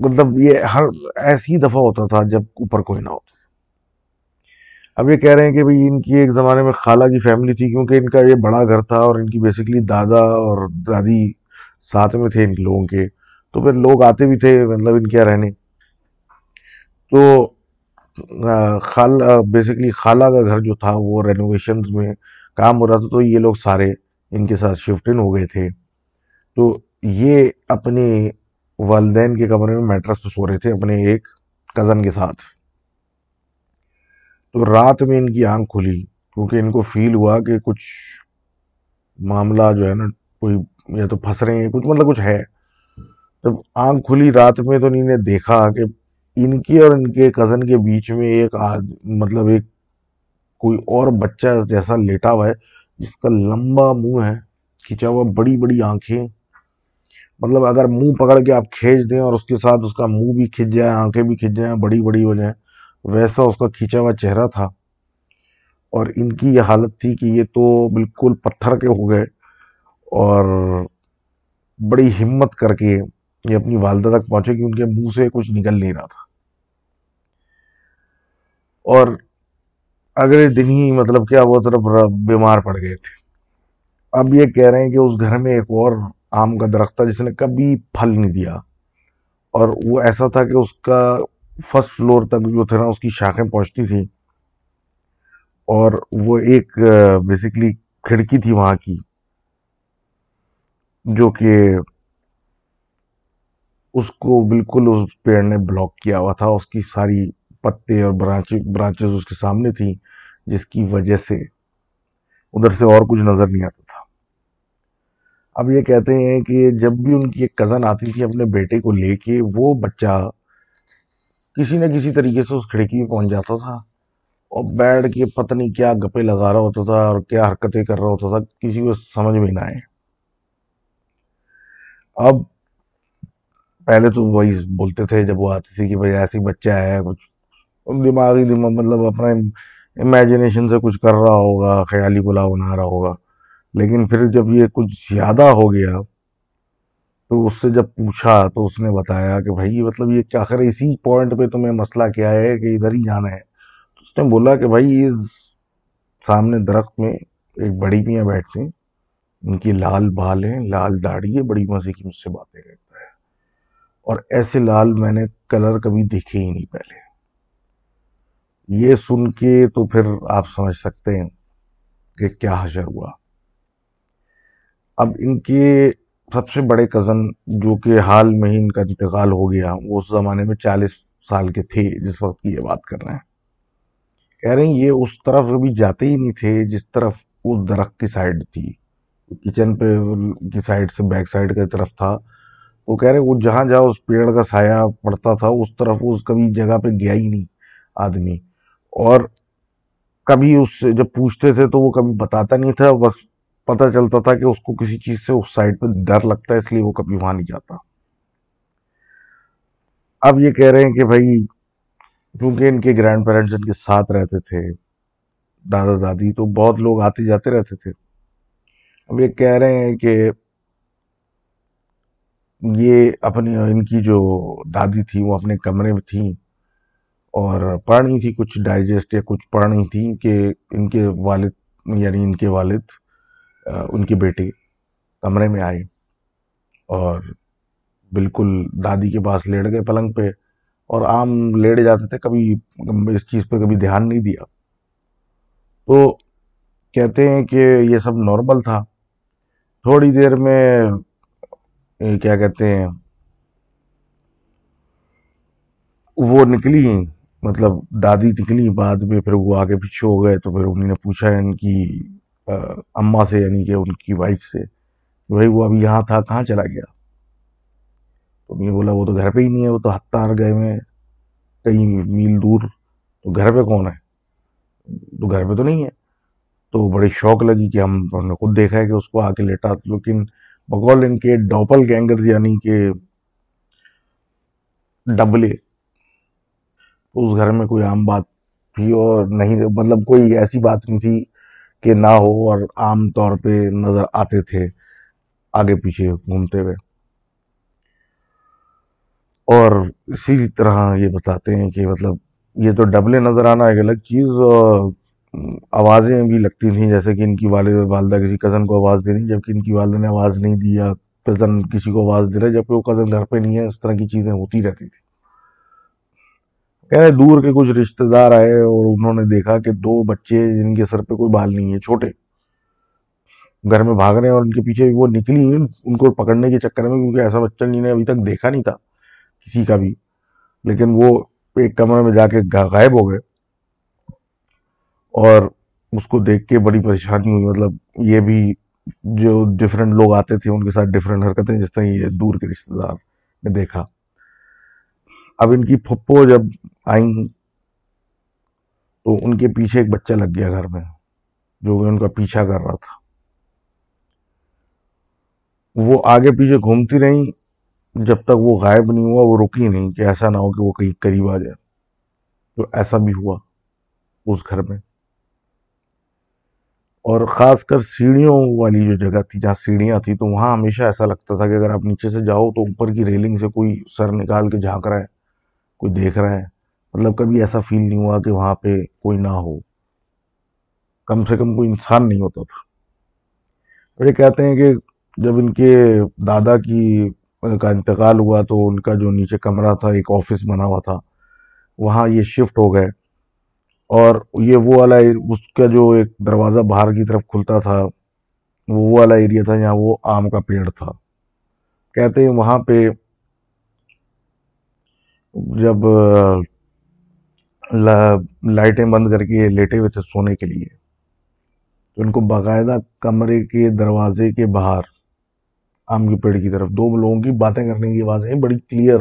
[0.00, 0.82] مطلب یہ ہر
[1.16, 3.31] ایسی دفعہ ہوتا تھا جب اوپر کوئی نہ ہوتا۔
[4.96, 7.18] اب یہ کہہ رہے ہیں کہ بھئی ان کی ایک زمانے میں خالہ جی کی
[7.18, 10.68] فیملی تھی کیونکہ ان کا یہ بڑا گھر تھا اور ان کی بیسکلی دادا اور
[10.86, 11.32] دادی
[11.82, 13.08] ساتھ میں تھے ان لوگوں کے۔
[13.54, 15.50] تو پھر لوگ آتے بھی تھے مطلب ان کے رہنے۔
[17.12, 17.46] تو
[18.82, 19.10] خال
[19.50, 22.12] بیسکلی خالہ کا گھر جو تھا وہ رینوویشنز میں
[22.56, 23.92] کام ہو رہا تھا، تو یہ لوگ سارے
[24.30, 25.68] ان کے ساتھ شفٹن ہو گئے تھے۔
[26.56, 28.30] تو یہ اپنے
[28.78, 31.28] والدین کے کمرے میں میٹرس پہ سو رہے تھے، اپنے ایک
[31.74, 32.61] کزن کے ساتھ۔
[34.54, 36.02] تو رات میں ان کی آنکھ کھلی،
[36.36, 37.84] کیونکہ ان کو فیل ہوا کہ کچھ
[39.18, 40.04] معاملہ جو ہے نا،
[40.40, 40.56] کوئی
[40.98, 42.42] یا تو پھنس رہے ہیں، کچھ مطلب کچھ ہے۔
[43.44, 45.82] جب آنکھ کھلی رات میں تو انہیں دیکھا کہ
[46.36, 48.54] ان کے اور ان کے کزن کے بیچ میں ایک
[49.04, 49.62] مطلب ایک
[50.60, 52.52] کوئی اور بچہ جیسا لیٹا ہوا ہے،
[52.98, 54.34] جس کا لمبا منہ ہے،
[54.84, 56.26] کھینچا ہوا بڑی بڑی آنکھیں۔
[57.40, 60.32] مطلب اگر منہ پکڑ کے آپ کھینچ دیں اور اس کے ساتھ اس کا منہ
[60.32, 62.52] بھی کھنچ جائے، آنکھیں بھی کھنچ جائیں، بڑی بڑی ہو جائیں
[63.04, 64.64] ویسا اس کا کھینچا ہوا چہرہ تھا
[65.92, 69.22] اور ان کی یہ حالت تھی کہ یہ تو بالکل پتھر کے ہو گئے
[70.12, 70.44] اور
[71.78, 72.98] بڑی ہمت کر کے
[73.50, 76.22] یہ اپنی والدہ تک پہنچے کہ ان کے منہ سے کچھ نکل نہیں رہا تھا۔
[78.84, 79.08] اور
[80.16, 81.80] اگلے دن ہی مطلب کیا وہ طرف
[82.28, 83.22] بیمار پڑ گئے تھے۔
[84.12, 85.92] اب یہ کہہ رہے ہیں کہ اس گھر میں ایک اور
[86.30, 88.54] آم کا درخت تھا جس نے کبھی پھل نہیں دیا
[89.54, 91.16] اور وہ ایسا تھا کہ اس کا
[91.60, 94.04] فرسٹ فلور تک جو تھے نا، اس کی شاخیں پہنچتی تھیں۔
[95.68, 95.92] اور
[96.26, 96.72] وہ ایک
[97.28, 97.72] بیسکلی
[98.02, 98.96] کھڑکی تھی وہاں کی،
[101.04, 101.52] جو کہ
[103.94, 107.30] اس کو بالکل اس پیڑ نے بلاک کیا ہوا تھا۔ اس کی ساری
[107.62, 109.92] پتے اور برانچ برانچز اس کے سامنے تھیں،
[110.46, 111.34] جس کی وجہ سے
[112.54, 114.00] ادھر سے اور کچھ نظر نہیں آتا تھا۔
[115.54, 118.80] اب یہ کہتے ہیں کہ جب بھی ان کی ایک کزن آتی تھی اپنے بیٹے
[118.80, 120.30] کو لے کے، وہ بچہ
[121.56, 123.74] کسی نہ کسی طریقے سے اس کھڑکی میں پہنچ جاتا تھا
[124.52, 127.98] اور بیٹھ کے پتہ نہیں کیا گپے لگا رہا ہوتا تھا اور کیا حرکتیں کر
[127.98, 129.74] رہا ہوتا تھا، کسی کو سمجھ میں نہ آئے۔
[132.16, 132.34] اب
[133.86, 137.20] پہلے تو وہی بولتے تھے، جب وہ آتی تھی کہ بھائی ایسی بچہ ہے، کچھ
[138.04, 139.28] دماغی دماغ مطلب اپنا
[140.02, 143.12] امیجنیشن سے کچھ کر رہا ہوگا، خیالی بلا بنا رہا ہوگا۔
[143.74, 145.96] لیکن پھر جب یہ کچھ زیادہ ہو گیا
[147.32, 150.58] تو اس سے جب پوچھا تو اس نے بتایا کہ بھائی مطلب یہ کیا خیر
[150.58, 153.38] اسی پوائنٹ پہ تمہیں مسئلہ کیا ہے کہ ادھر ہی جانا ہے۔
[153.94, 155.14] تو اس نے بولا کہ بھائی اس
[156.26, 157.12] سامنے درخت میں
[157.56, 158.70] ایک بڑی میاں بیٹھتے ہیں۔
[159.42, 162.98] ان کی لال بال ہیں، لال داڑھی ہے، بڑی مزے کی مجھ سے باتیں کرتا
[162.98, 163.06] ہے۔
[164.02, 167.12] اور ایسے لال میں نے کلر کبھی دیکھے ہی نہیں پہلے۔
[168.68, 171.28] یہ سن کے تو پھر آپ سمجھ سکتے ہیں
[172.18, 173.10] کہ کیا حشر ہوا۔
[174.96, 175.90] اب ان کے
[176.32, 179.98] سب سے بڑے کزن جو کہ حال میں ہی ان کا انتقال ہو گیا، وہ
[179.98, 180.90] اس زمانے میں چالیس
[181.28, 183.32] سال کے تھے جس وقت کی یہ بات کر رہے ہیں۔
[184.40, 187.14] کہہ رہے ہیں، یہ اس طرف کبھی جاتے ہی نہیں تھے جس طرف
[187.44, 188.72] اس درخت کی سائڈ تھی۔
[189.44, 189.96] کچن پہ،
[190.48, 192.18] کی سائڈ سے بیک سائڈ کی طرف تھا۔
[192.88, 195.96] وہ کہہ رہے ہیں، وہ جہاں جہاں اس پیڑ کا سایہ پڑتا تھا، اس طرف
[196.00, 197.44] اس کبھی جگہ پہ گیا ہی نہیں
[197.96, 198.36] آدمی۔
[198.92, 199.20] اور
[200.26, 203.12] کبھی اس سے جب پوچھتے تھے تو وہ کبھی بتاتا نہیں تھا، بس
[203.64, 206.58] پتہ چلتا تھا کہ اس کو کسی چیز سے اس سائڈ پہ ڈر لگتا ہے،
[206.58, 207.76] اس لیے وہ کبھی وہاں نہیں جاتا۔
[210.20, 211.46] اب یہ کہہ رہے ہیں کہ بھائی،
[212.38, 214.72] کیونکہ ان کے گرینڈ پیرنٹس ان کے ساتھ رہتے تھے،
[215.72, 217.90] دادا دادی، تو بہت لوگ آتے جاتے رہتے تھے۔
[219.08, 220.30] اب یہ کہہ رہے ہیں کہ
[222.62, 224.18] یہ اپنی، ان کی جو
[224.70, 226.30] دادی تھی، وہ اپنے کمرے میں تھیں
[227.34, 231.50] اور پڑھ رہی تھی کچھ ڈائجسٹ یا کچھ پڑھ رہی تھیں کہ ان کے والد
[231.86, 233.01] یعنی ان کے والد
[233.66, 234.50] ان کے بیٹے
[235.22, 235.82] کمرے میں آئے
[236.88, 237.20] اور
[238.12, 238.48] بالکل
[238.84, 240.22] دادی کے پاس لیٹ گئے پلنگ پہ
[240.90, 242.54] اور عام لیٹ جاتے تھے، کبھی
[243.14, 244.44] اس چیز پہ کبھی دھیان نہیں دیا۔
[245.88, 246.16] تو
[246.94, 248.82] کہتے ہیں کہ یہ سب نارمل تھا۔
[249.84, 250.90] تھوڑی دیر میں
[252.22, 252.86] کیا کہتے ہیں،
[256.16, 256.86] وہ نکلی۔
[257.42, 260.94] مطلب دادی نکلی بعد میں، پھر وہ آگے پیچھے ہو گئے تو پھر انہوں نے
[260.94, 261.74] پوچھا ان کی
[262.94, 264.58] اماں سے یعنی کہ ان کی وائف سے۔
[265.28, 266.92] کہ بھائی وہ ابھی یہاں تھا، کہاں چلا گیا؟
[268.48, 270.78] تو میں بولا وہ تو گھر پہ ہی نہیں ہے، وہ تو ہتار گئے میں
[271.64, 272.60] کہیں میل دور،
[273.22, 274.02] تو گھر پہ کون ہے؟
[274.98, 275.88] تو گھر پہ تو نہیں ہے۔
[276.72, 279.42] تو بڑی شوق لگی کہ ہم نے خود دیکھا ہے کہ اس کو آ کے
[279.42, 280.24] لیٹا۔ لیکن
[280.68, 282.90] بقول ان کے ڈوپل گینگرز یعنی کہ
[285.06, 285.50] ڈبلے۔
[287.14, 288.22] اس گھر میں کوئی عام بات
[288.74, 291.24] تھی اور نہیں مطلب کوئی ایسی بات نہیں تھی۔
[291.82, 294.66] کہ نہ ہو اور عام طور پہ نظر آتے تھے
[295.52, 296.74] آگے پیچھے گھومتے ہوئے۔
[299.48, 299.72] اور
[300.06, 302.14] اسی طرح یہ بتاتے ہیں کہ مطلب
[302.56, 304.90] یہ تو ڈبلے نظر آنا ایک الگ چیز اور
[305.72, 309.26] آوازیں بھی لگتی تھیں جیسے کہ ان کی والد والدہ کسی کزن کو آواز دینی
[309.28, 310.92] جبکہ ان کی والدہ نے آواز نہیں دی یا
[311.26, 313.80] کزن کسی کو آواز دے رہا ہے، جبکہ وہ کزن گھر پہ نہیں ہے، اس
[313.80, 315.11] طرح کی چیزیں ہوتی رہتی تھی
[316.92, 320.52] کہہ رہے دور کے کچھ رشتہ دار آئے اور انہوں نے دیکھا کہ دو بچے
[320.52, 322.06] جن کے سر پہ کوئی بال نہیں ہے، چھوٹے۔
[323.70, 326.58] گھر میں بھاگ رہے ہیں اور ان کے پیچھے وہ نکلی ان کو پکڑنے کے
[326.58, 328.72] چکر میں، کیونکہ ایسا بچہ نہیں نے ابھی تک دیکھا نہیں تھا
[329.46, 329.94] کسی کا بھی۔
[330.64, 331.22] لیکن وہ
[331.56, 333.18] ایک کمرے میں جا کے غائب ہو گئے
[335.14, 335.42] اور
[335.92, 338.54] اس کو دیکھ کے بڑی پریشانی ہوئی۔ مطلب یہ بھی
[339.04, 342.48] جو ڈفرینٹ لوگ آتے تھے، ان کے ساتھ ڈفرینٹ حرکتیں جس طرح یہ دور کے
[342.48, 342.92] رشتہ دار
[343.42, 343.84] نے دیکھا۔
[345.38, 346.40] اب ان کی پھپھو جب
[346.86, 347.28] آئیں
[349.04, 350.84] تو ان کے پیچھے ایک بچہ لگ گیا گھر میں،
[351.60, 353.02] جو ان کا پیچھا کر رہا تھا۔
[355.76, 357.24] وہ آگے پیچھے گھومتی رہیں،
[357.94, 360.72] جب تک وہ غائب نہیں ہوا، وہ رکی نہیں کہ ایسا نہ ہو کہ وہ
[360.72, 361.54] کہیں قریب آ جائے۔
[362.56, 363.38] تو ایسا بھی ہوا
[364.26, 364.78] اس گھر میں۔
[367.04, 371.06] اور خاص کر سیڑھیوں والی جو جگہ تھی، جہاں سیڑھیاں تھی تو وہاں ہمیشہ ایسا
[371.06, 374.12] لگتا تھا کہ اگر آپ نیچے سے جاؤ تو اوپر کی ریلنگ سے کوئی سر
[374.12, 375.04] نکال کے جھانک رہا ہے،
[375.76, 376.51] کوئی دیکھ رہا ہے۔
[376.94, 379.58] مطلب کبھی ایسا فیل نہیں ہوا کہ وہاں پہ کوئی نہ ہو۔
[381.06, 382.60] کم سے کم کوئی انسان نہیں ہوتا تھا۔
[383.98, 384.74] اور یہ کہتے ہیں کہ
[385.16, 385.76] جب ان کے
[386.26, 387.10] دادا کی
[387.60, 390.98] کا انتقال ہوا تو ان کا جو نیچے کمرہ تھا، ایک آفس بنا ہوا تھا،
[391.78, 392.86] وہاں یہ شفٹ ہو گئے۔
[393.86, 397.86] اور یہ وہ والا اس کا جو ایک دروازہ باہر کی طرف کھلتا تھا،
[398.68, 400.92] وہ والا ایریا تھا جہاں وہ آم کا پیڑ تھا۔
[401.94, 402.90] کہتے ہیں وہاں پہ
[405.34, 405.76] جب
[407.72, 410.66] لائٹیں بند کر کے لیٹے ہوئے تھے سونے کے لیے۔
[411.96, 414.82] تو ان کو باقاعدہ کمرے کے دروازے کے باہر،
[415.88, 419.00] آم کے پیڑ کی طرف، دو لوگوں کی باتیں کرنے کی آوازیں بڑی کلیئر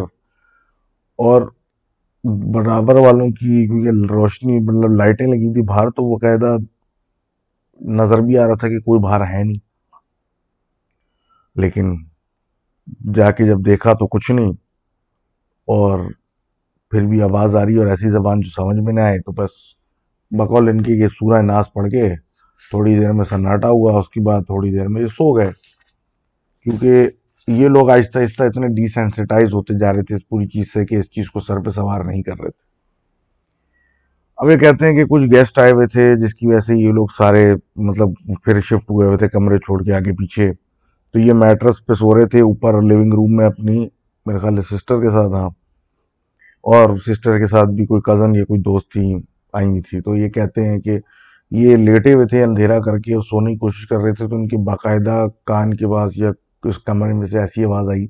[1.20, 1.42] اور
[2.54, 6.56] برابر والوں کی، کیونکہ روشنی مطلب لائٹیں لگی تھی باہر، تو باقاعدہ
[7.82, 9.60] نظر بھی آ رہا تھا کہ کوئی باہر ہے نہیں۔
[11.56, 11.94] لیکن
[13.14, 14.52] جا کے جب دیکھا تو کچھ نہیں،
[15.68, 16.00] اور
[16.92, 19.50] پھر بھی آواز آ رہی اور ایسی زبان جو سمجھ میں نہ آئے تو بس
[20.32, 22.16] بقول ان کی یہ سورہ ناس پڑھ کے
[22.70, 25.52] تھوڑی دیر میں سناٹا ہوا، اس کے بعد تھوڑی دیر میں یہ سو گئے۔
[26.64, 27.08] کیونکہ
[27.48, 30.86] یہ لوگ آہستہ آہستہ اتنے ڈی سینسٹائز ہوتے جا رہے تھے اس پوری چیز سے
[30.86, 32.70] کہ اس چیز کو سر پہ سوار نہیں کر رہے تھے۔
[34.38, 36.92] اب یہ کہتے ہیں کہ کچھ گیسٹ آئے ہوئے تھے جس کی وجہ سے یہ
[36.92, 38.10] لوگ سارے مطلب
[38.44, 40.54] پھر شفٹ ہوئے ہوئے تھے کمرے چھوڑ کے آگے پیچھے۔
[41.14, 43.88] تو یہ میٹرس پہ سو رہے تھے، اوپر لیونگ روم میں اپنی،
[44.26, 45.50] میرے خیال سسٹر کے ساتھ ہاں۔
[46.62, 49.16] اور سسٹر کے ساتھ بھی کوئی کزن یا کوئی دوست تھی
[49.54, 51.00] آئی ہوئی تھی۔ تو یہ کہتے ہیں کہ
[51.52, 54.48] یہ لیٹے ہوئے تھے، اندھیرا کر کے سونے کی کوشش کر رہے تھے۔ تو ان
[54.48, 56.32] کے باقاعدہ کان کے پاس یا
[56.64, 58.08] اس کمرے میں سے ایسی آواز آئی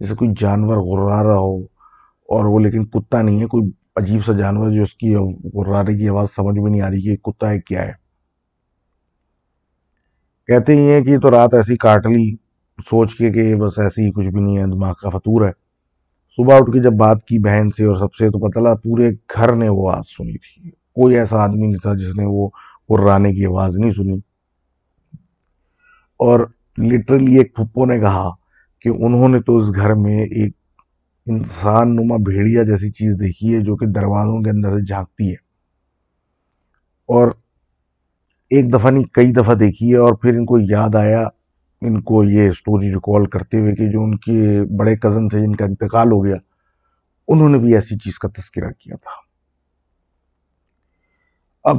[0.00, 1.62] جیسے کوئی جانور غرا رہا ہو۔
[2.28, 5.14] اور وہ لیکن کتا نہیں ہے، کوئی عجیب سا جانور جو اس کی
[5.54, 7.92] غرارے کی آواز سمجھ میں نہیں آ رہی کہ کتا ہے، کیا ہے۔
[10.46, 12.36] کہتے ہی ہیں کہ تو رات ایسی کاٹ لی،
[12.86, 15.63] سوچ کے کہ بس ایسی ہی کچھ بھی نہیں ہے، دماغ کا فطور ہے۔
[16.36, 19.10] صبح اٹھ کے جب بات کی بہن سے اور سب سے، تو پتہ لگا پورے
[19.10, 22.48] گھر نے وہ آواز سنی تھی۔ کوئی ایسا آدمی نہیں تھا جس نے وہ
[22.88, 24.18] غرانے کی آواز نہیں سنی۔
[26.16, 26.40] اور
[26.78, 28.30] لٹرلی ایک پھپو نے کہا
[28.80, 30.52] کہ انہوں نے تو اس گھر میں ایک
[31.26, 35.36] انسان نما بھیڑیا جیسی چیز دیکھی ہے جو کہ دروازوں کے اندر سے جھانکتی ہے۔
[37.06, 37.28] اور
[38.50, 41.28] ایک دفعہ نہیں، کئی دفعہ دیکھی ہے اور پھر ان کو یاد آیا
[41.86, 45.54] ان کو یہ سٹوری ریکال کرتے ہوئے کہ جو ان کے بڑے کزن تھے، جن
[45.54, 46.36] کا انتقال ہو گیا،
[47.28, 49.24] انہوں نے بھی ایسی چیز کا تذکرہ کیا تھا۔
[51.64, 51.76] اب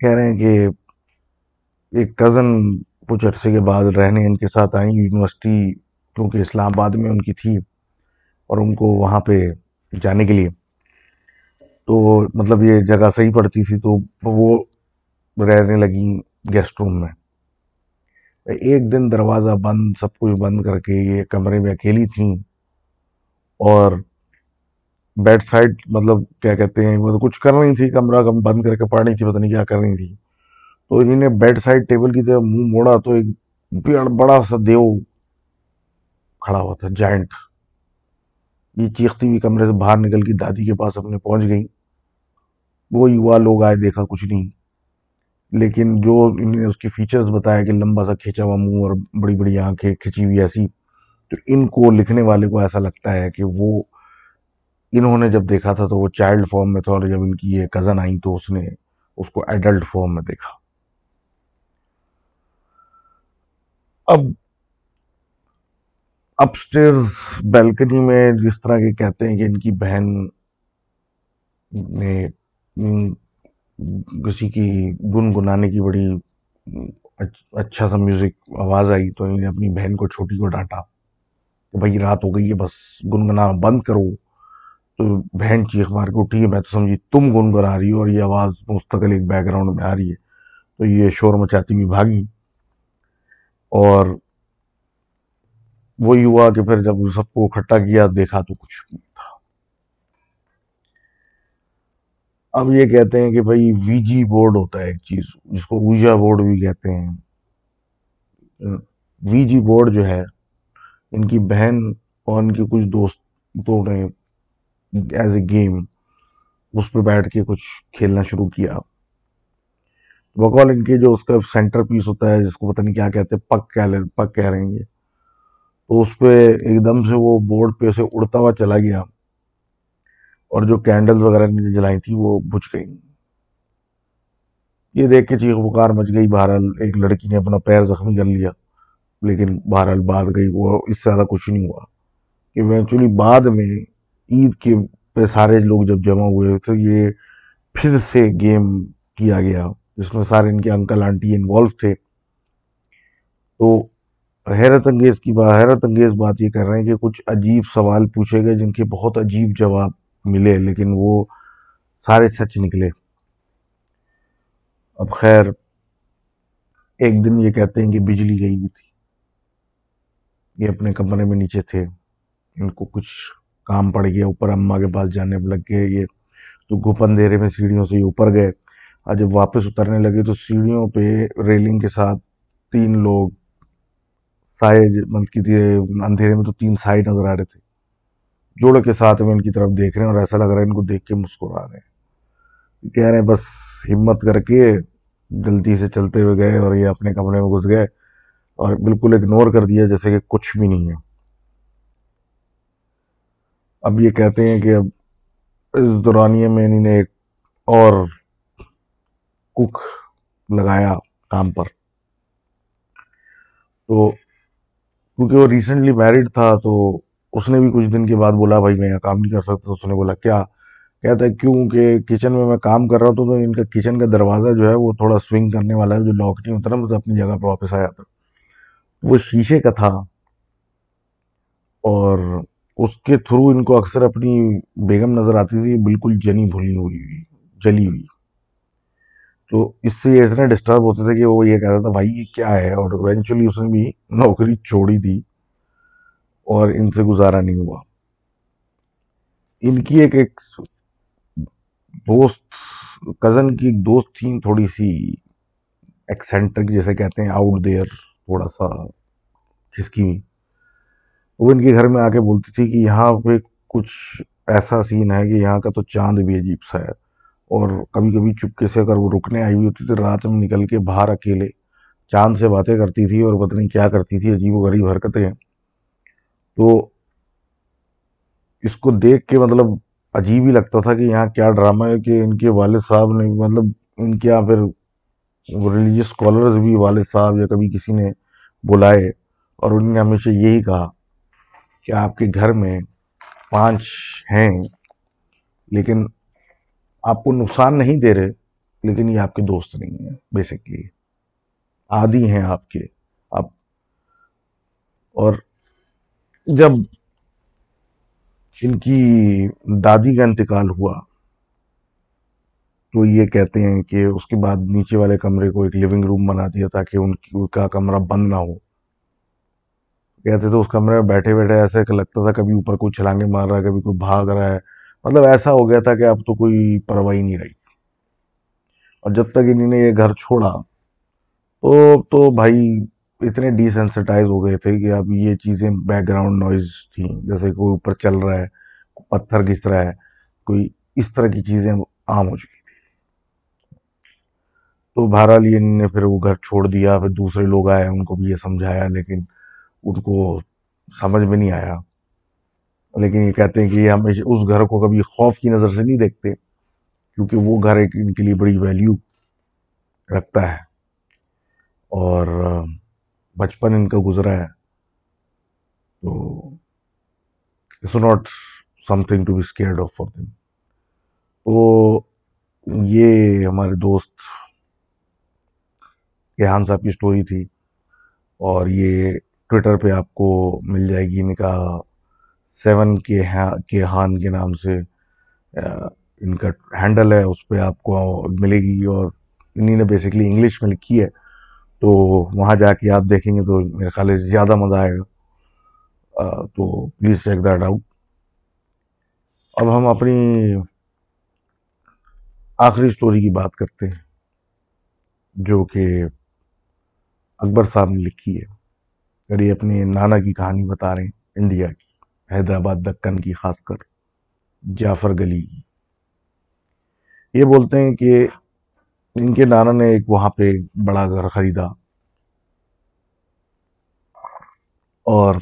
[0.00, 0.68] کہہ رہے ہیں کہ
[1.92, 2.78] ایک کزن
[3.08, 5.74] کچھ عرصے کے بعد رہنے ان کے ساتھ آئیں، یونیورسٹی،
[6.14, 7.56] کیونکہ اسلام آباد میں ان کی تھی
[8.46, 9.40] اور ان کو وہاں پہ
[10.02, 10.48] جانے کے لیے۔
[11.86, 14.64] تو مطلب یہ جگہ صحیح پڑتی تھی تو وہ
[15.46, 16.20] رہنے لگیں
[16.52, 17.17] گیسٹ روم میں۔
[18.52, 22.36] ایک دن دروازہ بند، سب کچھ بند کر کے یہ کمرے میں اکیلی تھیں
[23.58, 23.92] اور
[25.16, 28.62] بیڈ سائڈ مطلب کیا کہتے ہیں، وہ تو کچھ کر رہی تھی، کمرہ کم بند
[28.62, 30.14] کر کے پڑھ رہی تھی، پتہ نہیں کیا کر رہی تھی۔
[30.88, 33.26] تو انہیں نے بیڈ سائڈ ٹیبل کی طرف منہ موڑا تو ایک
[34.20, 34.98] بڑا سا دیو
[36.40, 37.28] کھڑا ہوا تھا، جائنٹ۔
[38.76, 41.66] یہ چیختی ہوئی کمرے سے باہر نکل کی دادی کے پاس اپنے پہنچ گئی۔
[42.90, 44.57] وہ یوا لوگ آئے، دیکھا کچھ نہیں۔
[45.52, 48.90] لیکن جو انہیں اس کی فیچرز بتایا کہ لمبا سا کھینچا ہوا منہ اور
[49.22, 50.66] بڑی بڑی آنکھیں کھچی ہوئی ایسی،
[51.28, 53.82] تو ان کو لکھنے والے کو ایسا لگتا ہے کہ وہ،
[54.92, 57.52] انہوں نے جب دیکھا تھا تو وہ چائلڈ فارم میں تھا اور جب ان کی
[57.52, 58.66] یہ کزن آئی تو اس نے
[59.16, 60.58] اس کو ایڈلٹ فارم میں دیکھا۔
[64.08, 64.20] اب
[66.38, 67.08] اپسٹیئرز
[67.44, 70.04] بیلکنی میں جس طرح کے کہتے ہیں کہ ان کی بہن
[71.98, 72.28] نے
[74.24, 76.06] کسی کی گنگنانے کی بڑی
[77.52, 80.80] اچھا سا میوزک آواز آئی تو انہوں نے اپنی بہن کو چھوٹی کو ڈانٹا
[81.72, 82.70] کہ بھائی رات ہو گئی ہے، بس
[83.04, 84.14] گنگنا بند کرو۔
[84.98, 85.04] تو
[85.38, 88.22] بہن چیخ مار کے اٹھی ہے، میں تو سمجھی تم گنگنا رہی ہو اور یہ
[88.22, 90.14] آواز مستقل ایک بیک گراؤنڈ میں آ رہی ہے۔
[90.78, 92.22] تو یہ شور مچاتی ہوئی بھاگی۔
[93.72, 94.06] اور
[95.98, 99.38] وہی ہوا کہ پھر جب سب کو اکٹھا کیا، دیکھا تو کچھ نہیں تھا
[102.54, 105.76] اب یہ کہتے ہیں کہ بھائی وی جی بورڈ ہوتا ہے ایک چیز، جس کو
[105.76, 107.10] اوجا بورڈ بھی کہتے ہیں۔
[109.22, 110.22] وی جی بورڈ جو ہے،
[111.12, 111.78] ان کی بہن
[112.28, 114.04] اور ان کے کچھ دوستوں نے
[115.18, 115.84] ایز اے گیم
[116.74, 118.78] اس پہ بیٹھ کے کچھ کھیلنا شروع کیا۔
[120.36, 123.10] بقول ان کے جو اس کا سینٹر پیس ہوتا ہے، جس کو پتہ نہیں کیا
[123.10, 124.84] کہتے، پک کہہ پک کہہ رہے ہیں یہ۔
[125.88, 129.02] تو اس پہ ایک دم سے وہ بورڈ پہ اسے اڑتا ہوا چلا گیا۔
[130.48, 133.08] اور جو کینڈل وغیرہ جلائی تھی وہ بجھ گئی۔
[134.94, 138.24] یہ دیکھ کے چیخ بخار مچ گئی۔ بہرحال ایک لڑکی نے اپنا پیر زخمی کر
[138.24, 138.50] لیا،
[139.22, 141.84] لیکن بہرحال بعد گئی۔ وہ اس سے زیادہ کچھ نہیں ہوا۔
[142.54, 143.80] کہ ایکچولی بعد میں
[144.30, 144.74] عید کے
[145.14, 147.08] پہ سارے لوگ جب جمع ہوئے تو یہ
[147.72, 148.84] پھر سے گیم
[149.16, 151.94] کیا گیا، جس میں سارے ان کے انکل آنٹی انوالو تھے۔
[153.58, 153.86] تو
[154.50, 158.08] حیرت انگیز کی بات حیرت انگیز بات یہ کر رہے ہیں کہ کچھ عجیب سوال
[158.08, 159.90] پوچھے گئے جن کے بہت عجیب جواب
[160.24, 161.24] ملے، لیکن وہ
[161.96, 162.88] سارے سچ نکلے۔
[164.94, 165.44] اب خیر،
[166.98, 168.88] ایک دن یہ کہتے ہیں کہ بجلی گئی ہوئی تھی۔
[170.64, 171.84] یہ اپنے کمرے میں نیچے تھے۔
[172.56, 173.08] ان کو کچھ
[173.64, 176.06] کام پڑ گیا۔ اوپر اماں کے پاس جانے لگ گئے۔ یہ
[176.68, 178.48] تو گھپ اندھیرے میں سیڑھیوں سے یہ اوپر گئے۔
[179.02, 182.18] اور جب واپس اترنے لگے تو سیڑھیوں پہ ریلنگ کے ساتھ
[182.72, 183.28] تین لوگ
[184.44, 185.52] سائے مطلب کی
[186.04, 187.67] اندھیرے میں تو تین سائے نظر آ رہے تھے۔
[188.60, 190.66] جوڑ کے ساتھ میں ان کی طرف دیکھ رہے ہیں اور ایسا لگ رہا ہے
[190.66, 191.98] ان کو دیکھ کے مسکرا رہے ہیں۔
[192.94, 193.40] کہہ رہے ہیں بس
[193.88, 194.72] ہمت کر کے
[195.30, 197.84] جلدی سے چلتے ہوئے گئے اور یہ اپنے کمرے میں گھس گئے
[198.58, 200.94] اور بالکل اگنور کر دیا جیسے کہ کچھ بھی نہیں ہے۔
[203.82, 204.84] اب یہ کہتے ہیں کہ اب
[205.74, 207.06] اس دورانیے میں انہیں ایک
[207.64, 208.06] اور
[209.56, 209.78] کک
[210.48, 210.94] لگایا
[211.30, 211.64] کام پر۔
[213.88, 214.10] تو
[215.16, 217.00] کیونکہ وہ ریسنٹلی میرڈ تھا تو
[217.32, 219.72] اس نے بھی کچھ دن کے بعد بولا، بھائی، میں یہاں کام نہیں کر سکتا.
[219.72, 220.44] اس نے بولا، کیا؟
[221.02, 223.98] کہتا ہے، کیوں؟ کہ کچن میں میں کام کر رہا ہوں تو ان کا کچن
[223.98, 226.76] کا دروازہ جو ہے وہ تھوڑا سوئنگ کرنے والا ہے، جو لاک نہیں ہوتا نا
[226.76, 228.04] مطلب اپنی جگہ پہ واپس آیا تھا۔
[229.02, 229.86] وہ شیشے کا تھا
[231.82, 232.18] اور
[232.76, 236.96] اس کے تھرو ان کو اکثر اپنی بیگم نظر آتی تھی، بالکل جنی بھلی ہوئی
[236.96, 237.22] ہوئی،
[237.64, 238.02] جلی ہوئی۔
[239.50, 242.24] تو اس سے یہ اتنا ڈسٹرب ہوتے تھے کہ وہ یہ کہتا تھا، بھائی، یہ
[242.34, 245.27] کیا ہے؟ اور ایونچولی اس نے بھی نوکری چھوڑی تھی۔
[246.48, 247.80] اور ان سے گزارا نہیں ہوا۔
[249.60, 250.40] ان کی ایک ایک
[251.94, 252.40] دوست
[253.20, 255.10] کزن کی ایک دوست تھی تھوڑی سی
[256.08, 258.86] ایکسینٹرک جیسے کہتے ہیں آؤٹ دیئر تھوڑا سا
[259.72, 260.20] کھسکی ہوئی۔
[261.38, 263.28] وہ ان کے گھر میں آ کے بولتی تھی کہ یہاں پہ
[263.68, 267.08] کچھ ایسا سین ہے کہ یہاں کا تو چاند بھی عجیب سا ہے۔
[267.50, 270.66] اور کبھی کبھی چپکے سے اگر وہ رکنے آئی ہوئی ہوتی تھی رات میں نکل
[270.66, 271.46] کے باہر اکیلے
[272.08, 275.30] چاند سے باتیں کرتی تھی اور پتہ نہیں کیا کرتی تھی، عجیب و غریب حرکتیں۔
[276.58, 276.90] تو
[278.64, 279.66] اس کو دیکھ کے مطلب
[280.14, 283.26] عجیب ہی لگتا تھا کہ یہاں کیا ڈرامہ ہے کہ ان کے والد صاحب نے
[283.26, 283.64] مطلب
[283.96, 284.58] ان کے یہاں پھر
[285.48, 288.10] ریلیجیس اسکالرز بھی والد صاحب یا کبھی کسی نے
[288.64, 289.08] بلائے
[289.56, 290.88] اور انہوں نے ہمیشہ یہی کہا
[291.82, 292.80] کہ آپ کے گھر میں
[293.50, 293.82] پانچ
[294.30, 294.62] ہیں،
[295.70, 296.06] لیکن
[297.04, 298.28] آپ کو نقصان نہیں دے رہے،
[298.84, 300.82] لیکن یہ آپ کے دوست نہیں ہیں بیسکلی
[301.90, 302.86] عادی ہیں آپ کے،
[303.30, 303.46] آپ
[305.16, 305.34] اور
[306.56, 306.70] جب
[308.62, 309.48] ان کی
[309.80, 311.00] دادی کا انتقال ہوا،
[312.92, 316.26] تو یہ کہتے ہیں کہ اس کے بعد نیچے والے کمرے کو ایک لیونگ روم
[316.26, 318.54] بنا دیا تاکہ ان کی کا کمرہ بند نہ ہو۔
[320.24, 323.48] کہتے تھے اس کمرے میں بیٹھے بیٹھے ایسے لگتا تھا کبھی اوپر کوئی چھلانگے مار
[323.48, 324.58] رہا ہے، کبھی کوئی بھاگ رہا ہے۔
[325.04, 327.58] مطلب ایسا ہو گیا تھا کہ اب تو کوئی پرواہی نہیں رہی۔
[329.00, 330.52] اور جب تک انہوں نے یہ گھر چھوڑا،
[331.62, 332.84] تو تو بھائی
[333.20, 337.50] اتنے ڈی سینسٹائز ہو گئے تھے کہ اب یہ چیزیں بیک گراؤنڈ نوائز تھیں۔ جیسے
[337.50, 338.46] کوئی اوپر چل رہا ہے
[339.08, 339.92] پتھر گھس رہا ہے،
[340.46, 341.72] کوئی اس طرح کی چیزیں
[342.06, 342.76] عام ہو چکی تھی
[344.94, 348.14] تو بہرحال یہ نے پھر وہ گھر چھوڑ دیا، پھر دوسرے لوگ آئے، ان کو
[348.14, 349.20] بھی یہ سمجھایا، لیکن
[349.82, 350.40] ان کو
[351.00, 351.76] سمجھ میں نہیں آیا۔
[352.94, 355.82] لیکن یہ کہتے ہیں کہ یہ ہمیشہ اس گھر کو کبھی خوف کی نظر سے
[355.82, 356.34] نہیں دیکھتے،
[357.14, 358.92] کیونکہ وہ گھر ایک ان کے لیے بڑی ویلیو
[360.18, 360.56] رکھتا ہے۔
[361.88, 362.26] اور
[363.38, 364.46] بچپن ان کا گزرا ہے۔
[366.02, 366.10] تو
[367.82, 368.28] it's not
[369.02, 370.24] something to be scared of for them
[371.46, 372.00] تو
[372.84, 374.12] یہ ہمارے دوست
[376.38, 377.42] ریحان صاحب کی سٹوری تھی
[378.40, 379.18] اور یہ
[379.50, 380.28] ٹویٹر پہ آپ کو
[380.62, 381.52] مل جائے گی۔ ان کا
[382.50, 384.74] سیون کے ہاں، کے ہان کے نام سے
[386.20, 386.48] ان کا
[386.82, 387.96] ہینڈل ہے، اس پہ آپ کو
[388.40, 389.06] ملے گی اور
[389.56, 391.08] انہی نے بیسکلی انگلش میں لکھی ہے۔
[391.80, 391.88] تو
[392.38, 395.02] وہاں جا کے آپ دیکھیں گے تو میرے خیال ہے زیادہ مزہ آئے گا۔
[396.46, 397.80] تو پلیز چیک دیٹ آؤٹ
[399.56, 400.54] اب ہم اپنی
[402.58, 403.94] آخری سٹوری کی بات کرتے ہیں،
[405.34, 405.86] جو کہ
[407.38, 408.44] اکبر صاحب نے لکھی ہے۔
[409.30, 413.60] اور یہ اپنے نانا کی کہانی بتا رہے ہیں، انڈیا کی، حیدرآباد دکن کی، خاص
[413.60, 413.76] کر
[414.62, 415.60] جعفر گلی کی۔
[417.34, 418.26] یہ بولتے ہیں کہ
[419.20, 420.52] ان کے نانا نے ایک وہاں پہ
[420.86, 421.64] بڑا گھر خریدا
[425.06, 425.34] اور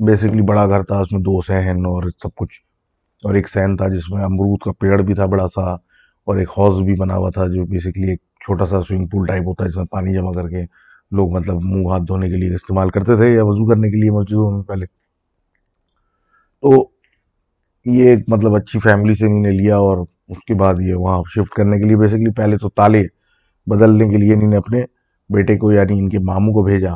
[0.00, 2.60] بیسکلی بڑا گھر تھا، اس میں دو سہن اور سب کچھ۔
[3.24, 5.62] اور ایک سہن تھا جس میں امرود کا پیڑ بھی تھا بڑا سا
[6.26, 9.42] اور ایک ہاؤس بھی بنا ہوا تھا جو بیسکلی ایک چھوٹا سا سوئنگ پول ٹائپ
[9.42, 10.62] ہوتا ہے، جس میں پانی جمع کر کے
[11.10, 14.10] لوگ مطلب منہ ہاتھ دھونے کے لیے استعمال کرتے تھے یا وضو کرنے کے لیے
[14.10, 14.86] مسجدوں میں پہلے۔
[16.60, 16.97] تو
[17.84, 19.96] یہ ایک مطلب اچھی فیملی سے انہیں لیا اور
[20.28, 23.02] اس کے بعد یہ وہاں شفٹ کرنے کے لیے بیسکلی پہلے تو تالے
[23.66, 24.82] بدلنے کے لیے انہیں اپنے
[25.28, 26.94] بیٹے کو یعنی ان کے ماموں کو بھیجا۔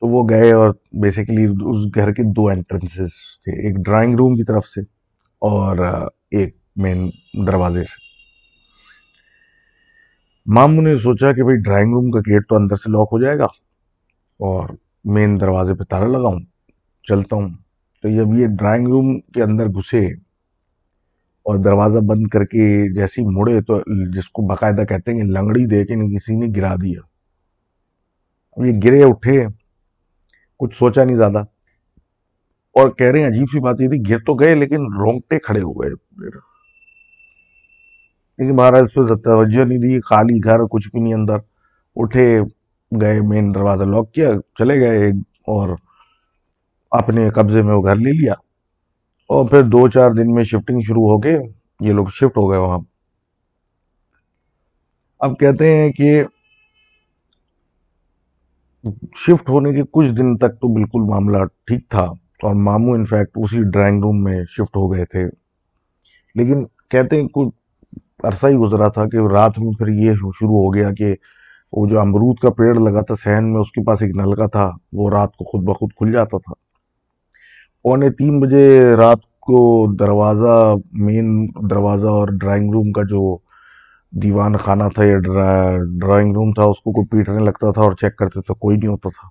[0.00, 4.44] تو وہ گئے اور بیسیکلی اس گھر کے دو انٹرنسز تھے، ایک ڈرائنگ روم کی
[4.44, 4.80] طرف سے
[5.38, 5.76] اور
[6.30, 7.10] ایک مین
[7.46, 8.04] دروازے سے۔
[10.46, 13.38] ماموں نے سوچا کہ بھائی ڈرائنگ روم کا گیٹ تو اندر سے لاک ہو جائے
[13.38, 13.44] گا
[14.38, 14.68] اور
[15.04, 16.40] مین دروازے پہ تالا لگاؤں،
[17.02, 17.63] چلتا ہوں۔
[18.04, 20.06] تو جب یہ ڈرائنگ روم کے اندر گھسے
[21.42, 23.80] اور دروازہ بند کر کے جیسی مڑے تو
[24.10, 27.00] جس کو باقاعدہ کہتے ہیں کہ لنگڑی دے کے کسی نے گرا دیا۔
[28.56, 29.46] اب یہ گرے اٹھے،
[30.58, 31.38] کچھ سوچا نہیں زیادہ۔
[32.74, 35.60] اور کہہ رہے ہیں عجیب سی بات یہ تھی، گر تو گئے لیکن رونگٹے کھڑے
[35.60, 35.90] ہو گئے۔
[38.38, 41.36] لیکن مہاراج اس پہ توجہ نہیں دی، خالی گھر، کچھ بھی نہیں اندر۔
[41.96, 42.40] اٹھے،
[43.00, 45.08] گئے مین دروازہ لاک کیا، چلے گئے
[45.46, 45.68] اور
[46.94, 48.32] اپنے قبضے میں وہ گھر لے لیا
[49.30, 51.38] اور پھر دو چار دن میں شفٹنگ شروع ہو گئے
[51.80, 52.78] یہ لوگ شفٹ ہو گئے وہاں
[55.20, 56.24] اب کہتے ہیں کہ
[59.16, 62.04] شفٹ ہونے کے کچھ دن تک تو بالکل معاملہ ٹھیک تھا
[62.42, 65.24] اور ماموں انفیکٹ اسی ڈرائنگ روم میں شفٹ ہو گئے تھے۔
[66.34, 67.48] لیکن کہتے ہیں کچھ
[68.24, 71.14] عرصہ ہی گزرا تھا کہ رات میں پھر یہ شروع ہو گیا کہ
[71.72, 74.70] وہ جو امرود کا پیڑ لگا تھا سہن میں اس کے پاس ایک نلکا تھا،
[74.92, 76.63] وہ رات کو خود بخود کھل جاتا تھا۔
[77.84, 83.36] پونے تین بجے رات کو دروازہ مین دروازہ اور ڈرائنگ روم کا جو
[84.10, 85.18] دیوان خانہ تھا یا
[86.00, 88.90] ڈرائنگ روم تھا، اس کو کوئی پیٹنے لگتا تھا اور چیک کرتے تھا کوئی نہیں
[88.90, 89.28] ہوتا تھا۔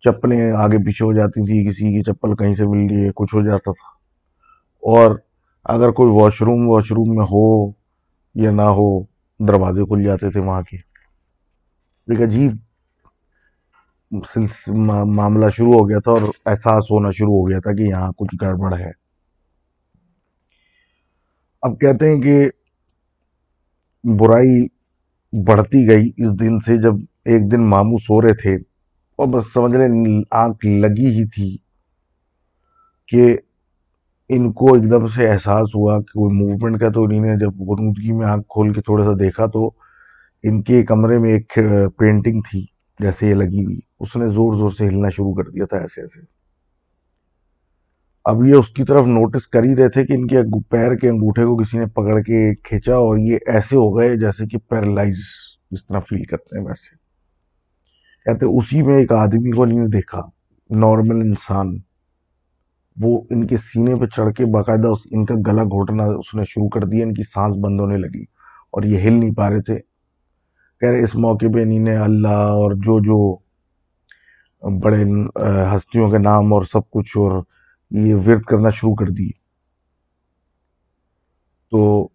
[0.00, 3.34] چپلیں آگے پیچھے ہو جاتی تھی کسی کی چپل کہیں سے مل رہی ہے کچھ
[3.34, 3.88] ہو جاتا تھا۔
[4.82, 5.16] اور
[5.64, 7.72] اگر کوئی واش روم واش روم میں ہو
[8.34, 9.02] یا نہ ہو،
[9.38, 10.76] دروازے کھل جاتے تھے وہاں کے۔
[12.08, 12.50] ایک عجیب
[14.12, 18.34] معاملہ شروع ہو گیا تھا اور احساس ہونا شروع ہو گیا تھا کہ یہاں کچھ
[18.42, 18.90] گڑبڑ ہے۔
[21.62, 22.36] اب کہتے ہیں کہ
[24.04, 24.66] برائی
[25.32, 26.94] بڑھتی گئی اس دن سے جب
[27.24, 28.54] ایک دن ماموں سو رہے تھے
[29.18, 29.88] اور بس سمجھ لیں
[30.36, 31.56] آنکھ لگی ہی تھی
[33.08, 33.24] کہ
[34.30, 38.12] ان کو ایک دم سے احساس ہوا کہ کوئی موومنٹ کا تو انہیں جب غنودگی
[38.12, 39.70] میں آنکھ کھول کے تھوڑا سا دیکھا تو
[40.44, 41.58] ان کے کمرے میں ایک
[41.98, 42.64] پینٹنگ تھی
[43.00, 46.00] جیسے یہ لگی ہوئی۔ اس نے زور زور سے ہلنا شروع کر دیا تھا ایسے
[46.00, 46.20] ایسے۔
[48.24, 50.36] اب یہ اس کی طرف نوٹس کر ہی رہے تھے کہ ان کے
[50.70, 54.46] پیر کے انگوٹھے کو کسی نے پکڑ کے کھینچا اور یہ ایسے ہو گئے جیسے
[54.46, 55.18] کہ پیرالائز
[55.70, 56.96] جس طرح فیل کرتے ہیں ویسے۔
[58.24, 60.20] کہتے اسی میں ایک آدمی کو نہیں دیکھا
[60.70, 61.78] نارمل انسان۔
[63.00, 66.68] وہ ان کے سینے پہ چڑھ کے باقاعدہ ان کا گلا گھوٹنا اس نے شروع
[66.68, 68.22] کر دیا، ان کی سانس بند ہونے لگی
[68.70, 69.78] اور یہ ہل نہیں پا رہے تھے۔
[70.80, 73.41] کہہ رہے اس موقع پہ انہیں نے اللہ اور جو جو
[74.62, 75.04] بڑے
[75.74, 77.42] ہستیوں کے نام اور سب کچھ اور
[77.90, 79.30] یہ ورد کرنا شروع کر دی
[81.70, 82.08] تو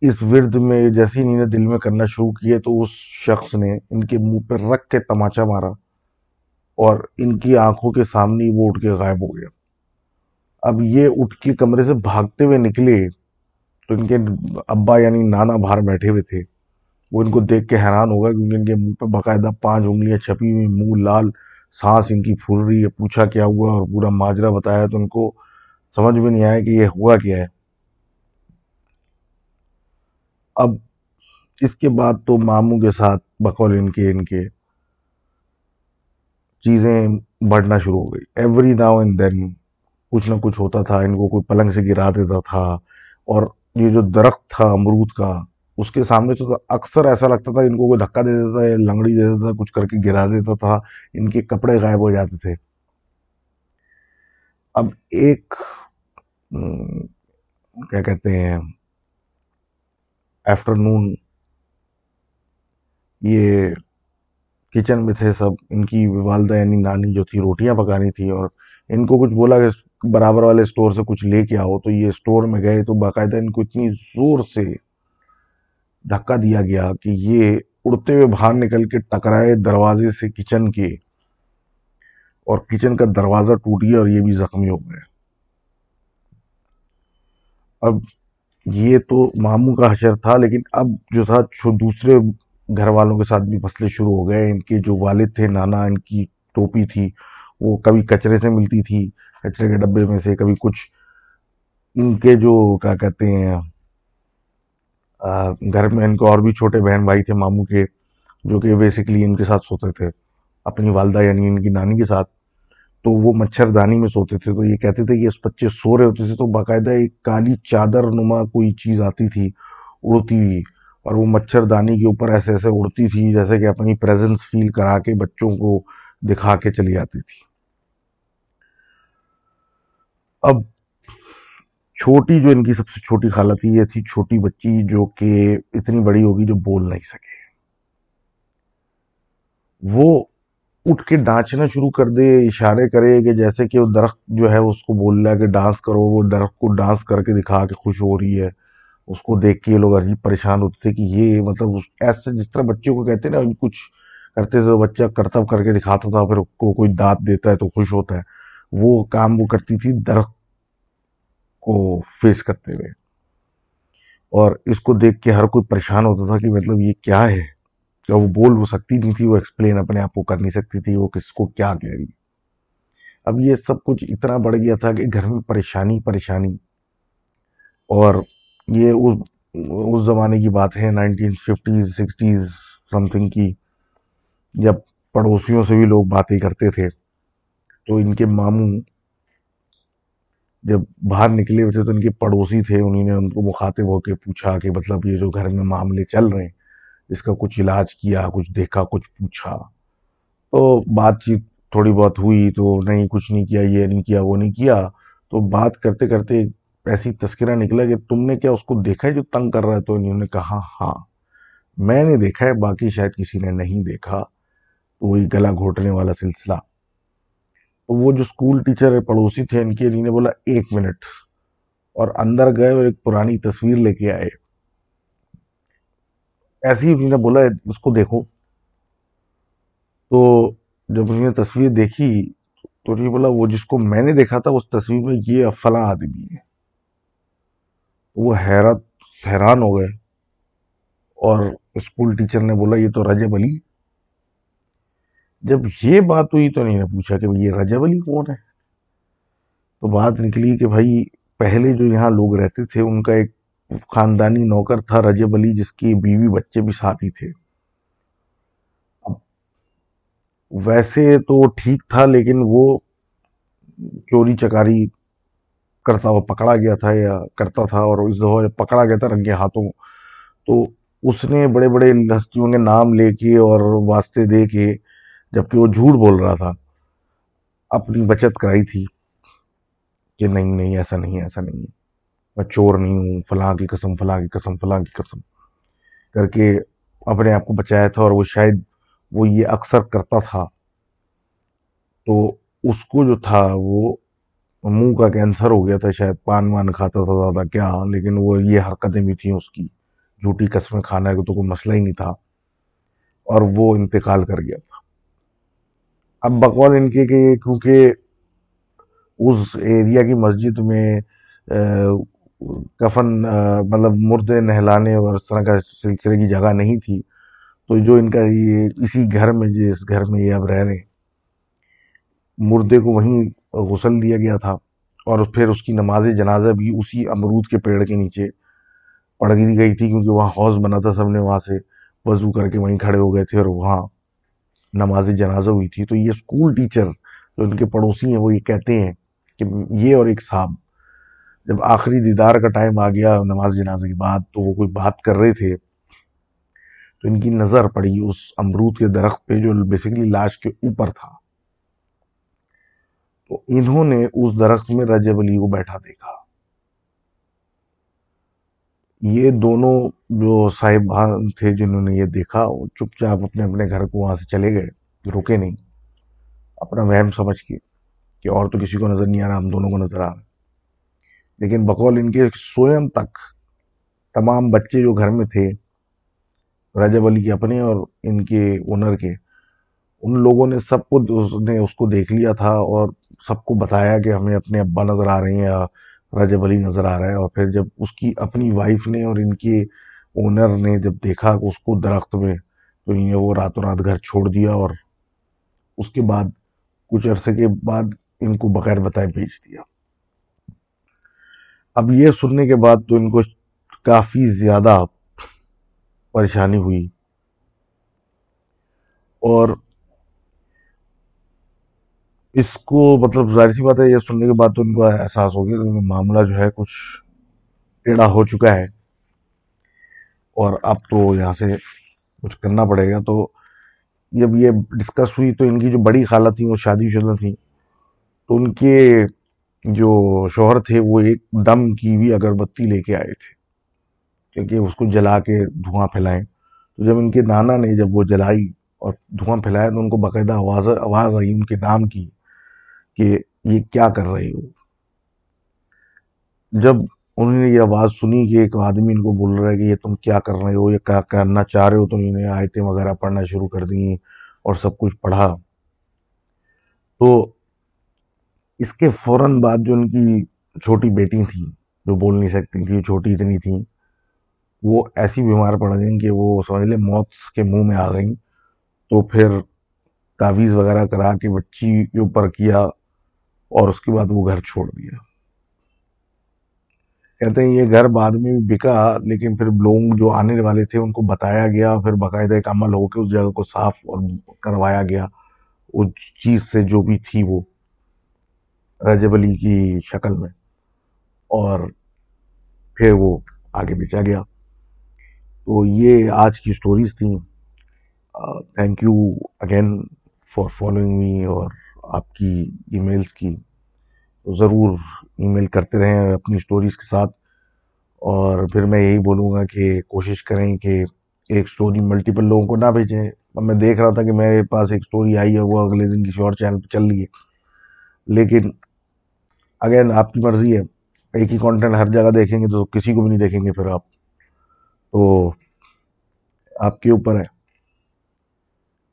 [0.00, 2.88] اس ورد میں جیسے ہی انہیں دل میں کرنا شروع کیے تو اس
[3.26, 5.70] شخص نے ان کے منہ پہ رکھ کے تماچا مارا
[6.74, 9.48] اور ان کی آنکھوں کے سامنے وہ اٹھ کے غائب ہو گیا۔
[10.62, 13.08] اب یہ اٹھ کے کمرے سے بھاگتے ہوئے نکلے
[13.88, 14.16] تو ان کے
[14.68, 16.42] ابا یعنی نانا باہر بیٹھے ہوئے تھے۔
[17.12, 20.18] وہ ان کو دیکھ کے حیران ہوگا کیونکہ ان کے منہ پہ باقاعدہ پانچ انگلیاں
[20.18, 21.30] چھپی ہوئی منہ لال
[21.72, 25.08] سانس ان کی پھول رہی ہے، پوچھا کیا ہوا اور پورا ماجرا بتایا تو ان
[25.08, 25.32] کو
[25.88, 27.46] سمجھ میں نہیں آیا کہ یہ ہوا کیا ہے۔
[30.56, 30.70] اب
[31.60, 34.48] اس کے بعد تو ماموں کے ساتھ بقول ان کے ان کے
[36.62, 37.08] چیزیں
[37.50, 39.54] بڑھنا شروع ہو گئی۔ ایوری ناؤ اینڈ دین
[40.12, 42.62] کچھ نہ کچھ ہوتا تھا، ان کو کوئی پلنگ سے گرا دیتا تھا
[43.24, 43.42] اور
[43.74, 45.42] یہ جو درخت تھا امرود کا
[45.80, 48.76] اس کے سامنے تو اکثر ایسا لگتا تھا ان کو کوئی دھکا دے دیتا تھا
[48.76, 50.74] لنگڑی دے دیتا تھا، کچھ کر کے گرا دیتا تھا،
[51.14, 52.54] ان کے کپڑے غائب ہو جاتے تھے۔
[54.74, 55.54] اب ایک
[57.90, 58.58] کیا کہتے ہیں
[60.46, 61.14] آفٹرنون
[63.22, 63.74] یہ
[64.74, 68.48] کچن میں تھے سب۔ ان کی والدہ یعنی نانی جو تھی، روٹیاں پکانی تھی اور
[68.88, 72.08] ان کو کچھ بولا کہ برابر والے اسٹور سے کچھ لے کے آؤ۔ تو یہ
[72.08, 74.89] اسٹور میں گئے تو باقاعدہ ان کو اتنی زور سے
[76.04, 80.86] دھکا دیا گیا کہ یہ اڑتے ہوئے باہر نکل کے ٹکرائے دروازے سے کچن کے
[82.46, 85.00] اور کچن کا دروازہ ٹوٹ گیا اور یہ بھی زخمی ہو گئے۔
[87.82, 87.94] اب
[88.66, 92.18] یہ تو ماموں کا حشر تھا، لیکن اب جو تھا دوسرے
[92.76, 95.84] گھر والوں کے ساتھ بھی مسئلے شروع ہو گئے۔ ان کے جو والد تھے، نانا،
[95.84, 96.24] ان کی
[96.54, 97.10] ٹوپی تھی،
[97.60, 99.10] وہ کبھی کچرے سے ملتی تھی،
[99.42, 100.90] کچرے کے ڈبے میں سے کبھی کچھ۔
[101.94, 103.60] ان کے جو، کیا کہتے ہیں
[105.72, 107.84] گھر میں ان کو اور بھی چھوٹے بہن بھائی تھے، ماموں کے،
[108.44, 110.10] جو کہ بیسکلی ان کے ساتھ سوتے تھے،
[110.66, 112.28] اپنی والدہ یعنی ان کی نانی کے ساتھ،
[113.04, 116.04] تو وہ مچھردانی میں سوتے تھے۔ تو یہ کہتے تھے کہ اس بچے سو رہے
[116.04, 119.46] ہوتے تھے تو باقاعدہ ایک کالی چادر نما کوئی چیز آتی تھی،
[120.02, 120.60] اڑتی ہوئی،
[121.06, 124.98] اور وہ مچھردانی کے اوپر ایسے ایسے اڑتی تھی جیسے کہ اپنی پریزنس فیل کرا
[124.98, 125.80] کے بچوں کو
[126.22, 127.38] دکھا کے چلی آتی تھی۔
[130.42, 130.62] اب
[132.04, 135.58] چھوٹی جو ان کی سب سے چھوٹی خالہ تھی یہ تھی، چھوٹی بچی جو کہ
[135.72, 137.38] اتنی بڑی ہوگی جو بول نہیں سکے۔
[139.82, 140.24] وہ
[140.86, 144.56] اٹھ کے ڈانچنا شروع کر دے، اشارے کرے کہ جیسے کہ وہ درخت جو ہے
[144.56, 147.66] اس کو بول رہا ہے کہ ڈانس کرو، وہ درخت کو ڈانس کر کے دکھا
[147.66, 148.48] کے خوش ہو رہی ہے۔
[149.06, 151.68] اس کو دیکھ کے یہ لوگ عجیب پریشان ہوتے تھے کہ یہ مطلب
[152.00, 153.78] ایسے جس طرح بچوں کو کہتے ہیں نا، کچھ
[154.36, 157.68] کرتے تھے بچہ کرتب کر کے دکھاتا تھا، پھر کو کوئی دانت دیتا ہے تو
[157.68, 158.22] خوش ہوتا ہے۔
[158.72, 160.39] وہ کام وہ کرتی تھی، درخت
[161.60, 162.88] کو فیس کرتے ہوئے۔
[164.30, 167.60] اور اس کو دیکھ کے ہر کوئی پریشان ہوتا تھا کہ مطلب یہ کیا ہے؟
[168.08, 170.80] کہ وہ بول وہ سکتی نہیں تھی، وہ ایکسپلین اپنے آپ کو کر نہیں سکتی
[170.80, 172.04] تھی، وہ کس کو کیا کہہ رہی
[173.24, 176.54] اب یہ سب کچھ اتنا بڑھ گیا تھا کہ گھر میں پریشانی پریشانی۔
[177.88, 178.14] اور
[178.68, 178.92] یہ
[179.64, 182.50] اس زمانے کی بات ہے nineteen fifties sixties
[182.90, 183.54] something کی۔
[184.52, 184.74] جب
[185.12, 186.88] پڑوسیوں سے بھی لوگ باتیں کرتے تھے،
[187.86, 188.80] تو ان کے ماموں
[190.62, 193.84] جب باہر نکلے ہوئے تھے تو ان کے پڑوسی تھے، انہوں نے ان کو مخاطب
[193.84, 196.50] ہو کے پوچھا کہ مطلب یہ جو گھر میں معاملے چل رہے ہیں،
[197.08, 199.56] اس کا کچھ علاج کیا، کچھ دیکھا، کچھ پوچھا۔
[200.50, 204.36] تو بات چیت تھوڑی بہت ہوئی تو نہیں، کچھ نہیں کیا، یہ نہیں کیا، وہ
[204.36, 204.88] نہیں کیا۔
[205.30, 206.42] تو بات کرتے کرتے
[206.86, 209.76] ایسی تذکرہ نکلا کہ تم نے کیا اس کو دیکھا ہے جو تنگ کر رہا
[209.76, 210.94] ہے؟ تو انہوں نے کہا ہاں۔
[211.76, 214.22] میں نے دیکھا ہے، باقی شاید کسی نے نہیں دیکھا۔
[215.00, 216.54] تو وہی گلا گھوٹنے والا سلسلہ۔
[217.92, 221.04] وہ جو اسکول ٹیچر پڑوسی تھے، ان کے انہیں نے بولا، ایک منٹ۔
[221.92, 224.28] اور اندر گئے اور ایک پرانی تصویر لے کے آئے۔
[226.62, 228.24] ایسے ہی انہوں نے بولا، اس کو دیکھو۔
[230.10, 230.50] تو
[230.88, 232.32] جب انہوں نے تصویر دیکھی،
[232.84, 235.50] تو انہوں نے بولا، وہ جس کو میں نے دیکھا تھا، اس تصویر میں یہ
[235.50, 236.36] فلاں آدمی ہے۔
[238.16, 238.84] وہ حیرت،
[239.26, 239.88] حیران ہو گئے۔
[241.10, 243.69] اور اسکول ٹیچر نے بولا، یہ تو رجب علی
[245.44, 248.34] جب یہ بات ہوئی تو نہیں نے پوچھا کہ یہ رجب علی کون ہے؟
[249.82, 251.02] تو بات نکلی کہ بھائی
[251.40, 253.30] پہلے جو یہاں لوگ رہتے تھے، ان کا ایک
[253.94, 257.28] خاندانی نوکر تھا رجب علی، جس کی بیوی بچے بھی ساتھی تھے۔
[259.04, 259.14] اب
[260.52, 262.78] ویسے تو ٹھیک تھا، لیکن وہ
[264.10, 264.84] چوری چکاری
[265.86, 269.32] کرتا ہوا پکڑا گیا تھا یا کرتا تھا، اور اس دفعہ پکڑا گیا تھا رنگے
[269.32, 269.68] ہاتھوں،
[270.48, 270.64] تو
[271.02, 274.66] اس نے بڑے بڑے ہستیوں کے نام لے کے اور واسطے دے کے
[275.32, 276.52] جبکہ وہ جھوٹ بول رہا تھا۔
[277.70, 278.84] اپنی بچت کرائی تھی
[280.18, 281.66] کہ نہیں نہیں، ایسا نہیں ایسا نہیں۔
[282.36, 285.20] میں چور نہیں ہوں، فلاں کی قسم، فلاں کی قسم، فلاں کی قسم۔
[286.14, 286.58] کر کے
[287.00, 288.62] اپنے آپ کو بچایا تھا اور وہ شاید
[289.12, 290.44] وہ یہ اکثر کرتا تھا۔
[292.06, 293.96] تو اس کو جو تھا وہ
[294.62, 298.42] منہ کا کینسر ہو گیا تھا، شاید پان وان کھاتا تھا زیادہ، کیا؟ لیکن وہ
[298.42, 299.66] یہ حرکتیں بھی تھیں اس کی۔
[300.22, 302.10] جھوٹی قسمیں کھانا ہے تو کوئی مسئلہ ہی نہیں تھا۔
[303.24, 304.79] اور وہ انتقال کر گیا تھا۔
[306.22, 307.92] اب بقول ان کے کہ کیونکہ
[309.18, 311.00] اس ایریا کی مسجد میں
[312.80, 317.00] کفن مطلب مردے نہلانے اور اس طرح کا سلسلے کی جگہ نہیں تھی۔
[317.70, 320.74] تو جو ان کا یہ اسی گھر میں، جس گھر میں یہ اب رہ رہے
[320.74, 320.88] ہیں،
[322.38, 323.22] مردے کو وہیں
[323.70, 324.52] غسل دیا گیا تھا
[325.06, 328.28] اور پھر اس کی نماز جنازہ بھی اسی امرود کے پیڑ کے نیچے
[329.20, 331.58] پڑ دی گئی تھی کیونکہ وہاں حوض بنا تھا سب نے، وہاں سے
[332.04, 333.80] وضو کر کے وہیں کھڑے ہو گئے تھے اور وہاں
[334.74, 336.86] نماز جنازہ ہوئی تھی تو یہ اسکول ٹیچر
[337.38, 338.92] جو ان کے پڑوسی ہیں وہ یہ کہتے ہیں
[339.40, 340.54] کہ یہ اور ایک صاحب
[341.48, 345.00] جب آخری دیدار کا ٹائم آ گیا نماز جنازہ کے بعد تو وہ کوئی بات
[345.00, 350.08] کر رہے تھے تو ان کی نظر پڑی اس امرود کے درخت پہ جو بیسیکلی
[350.10, 351.08] لاش کے اوپر تھا
[353.30, 356.19] تو انہوں نے اس درخت میں رجب علی کو بیٹھا دیکھا
[359.00, 363.86] یہ دونوں جو صاحبان تھے جنہوں نے یہ دیکھا، وہ چپ چاپ اپنے اپنے گھر
[363.86, 364.66] کو وہاں سے چلے گئے
[365.10, 365.56] رکے نہیں۔
[366.56, 367.58] اپنا وہم سمجھ کے
[368.22, 370.22] کہ اور تو کسی کو نظر نہیں آ رہا، ہم دونوں کو نظر آ رہا۔
[371.38, 373.18] لیکن بقول ان کے سوئم تک
[374.14, 375.50] تمام بچے جو گھر میں تھے،
[376.80, 379.12] رجب علی کے اپنے اور ان کے اونر کے،
[380.02, 381.00] ان لوگوں نے سب کو
[381.40, 382.88] نے اس کو دیکھ لیا تھا اور
[383.28, 385.66] سب کو بتایا کہ ہمیں اپنے ابا نظر آ رہے ہیں یا
[386.12, 389.16] رجب علی نظر آ رہا ہے اور پھر جب اس کی اپنی وائف نے اور
[389.16, 389.62] ان کے
[390.16, 392.36] اونر نے جب دیکھا اس کو درخت میں
[392.86, 394.70] تو انہیں وہ راتوں رات گھر چھوڑ دیا اور
[395.78, 396.24] اس کے بعد
[396.86, 397.82] کچھ عرصے کے بعد
[398.20, 399.60] ان کو بغیر بتائے بھیج دیا۔
[401.74, 403.20] اب یہ سننے کے بعد تو ان کو
[403.82, 404.84] کافی زیادہ
[406.12, 406.88] پریشانی ہوئی
[409.20, 409.48] اور
[412.32, 415.36] اس کو مطلب ظاہر سی بات ہے، یہ سننے کے بعد تو ان کو احساس
[415.36, 417.02] ہو گیا کہ معاملہ جو ہے کچھ
[417.84, 418.64] ٹیڑھا ہو چکا ہے۔
[420.36, 421.44] اور اب تو یہاں سے
[422.22, 423.28] کچھ کرنا پڑے گا۔ تو
[424.12, 427.32] جب یہ ڈسکس ہوئی تو ان کی جو بڑی خالہ تھیں، وہ شادی شدہ تھیں۔
[428.28, 429.06] تو ان کے
[429.64, 433.34] جو شوہر تھے، وہ ایک دم کی بھی اگربتی لے کے آئے تھے۔
[434.34, 436.24] کیونکہ اس کو جلا کے دھواں پھیلائیں۔
[436.76, 439.96] تو جب ان کے نانا نے جب وہ جلائی اور دھواں پھیلایا تو ان کو
[439.96, 442.08] باقاعدہ آواز آواز آئی، ان کے نام کی۔
[443.00, 444.40] کہ یہ کیا کر رہے ہو۔
[446.52, 446.74] جب
[447.16, 449.74] انہوں نے یہ آواز سنی کہ ایک آدمی ان کو بول رہا ہے کہ یہ
[449.76, 452.62] تم کیا کر رہے ہو، یہ کیا کرنا چاہ رہے ہو، تو انہوں نے آیتیں
[452.62, 453.94] وغیرہ پڑھنا شروع کر دیں
[454.42, 455.36] اور سب کچھ پڑھا۔
[456.98, 457.32] تو
[458.58, 460.24] اس کے فوراً بعد جو ان کی
[460.60, 461.52] چھوٹی بیٹی تھیں،
[461.86, 463.64] جو بول نہیں سکتی تھیں چھوٹی اتنی تھیں،
[464.62, 468.14] وہ ایسی بیمار پڑ گئیں کہ وہ سمجھ لیں موت کے منہ میں آ گئیں۔
[468.90, 469.28] تو پھر
[470.18, 472.66] تعویذ وغیرہ کرا کے بچی کے اوپر کیا۔
[473.50, 474.90] اور اس کے بعد وہ گھر چھوڑ دیا۔
[477.20, 480.78] کہتے ہیں یہ گھر بعد میں بھی بکا، لیکن پھر لوگ جو آنے والے تھے
[480.78, 484.08] ان کو بتایا گیا، پھر باقاعدہ ایک عمل ہو کے اس جگہ کو صاف اور
[484.42, 485.06] کروایا گیا۔
[485.74, 485.86] اس
[486.22, 487.40] چیز سے جو بھی تھی وہ
[488.80, 490.30] رجب علی کی شکل میں۔
[491.28, 491.60] اور
[492.74, 493.18] پھر وہ
[493.52, 494.22] آگے بیچا گیا۔
[495.44, 497.18] تو یہ آج کی سٹوریز تھیں۔
[498.54, 499.82] Thank you again
[500.34, 501.50] for following me اور
[501.94, 503.36] آپ کی ای میلز کی
[504.26, 504.78] ضرور
[505.18, 507.10] ای میل کرتے رہیں اپنی سٹوریز کے ساتھ
[507.96, 510.84] اور پھر میں یہی بولوں گا کہ کوشش کریں کہ
[511.28, 514.72] ایک سٹوری ملٹیپل لوگوں کو نہ بھیجیں۔ اب میں دیکھ رہا تھا کہ میرے پاس
[514.72, 517.06] ایک سٹوری آئی ہے، وہ اگلے دن کسی اور چینل پہ چل رہی ہے۔
[518.06, 518.50] لیکن
[519.60, 520.62] اگین آپ کی مرضی ہے،
[521.14, 523.66] ایک ہی کانٹینٹ ہر جگہ دیکھیں گے تو کسی کو بھی نہیں دیکھیں گے پھر
[523.66, 523.80] آپ۔
[524.92, 525.32] تو
[526.60, 527.40] آپ کے اوپر ہے۔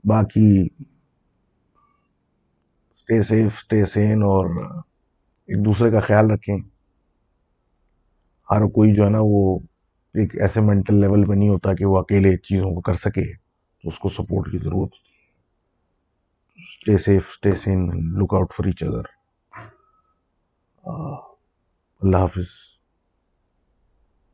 [0.04, 0.68] باقی
[3.10, 4.46] اسٹے سیف اسٹے سین اور
[5.50, 6.58] ایک دوسرے کا خیال رکھیں۔
[8.50, 9.60] ہر کوئی جو ہے نا وہ
[10.16, 13.88] ایک ایسے مینٹل لیول پہ نہیں ہوتا کہ وہ اکیلے چیزوں کو کر سکے، تو
[13.90, 15.26] اس کو سپورٹ کی ضرورت ہوتی ہے۔
[16.60, 17.88] Stay safe stay sane
[18.20, 19.06] look out for each other
[22.02, 22.77] اللہ حافظ۔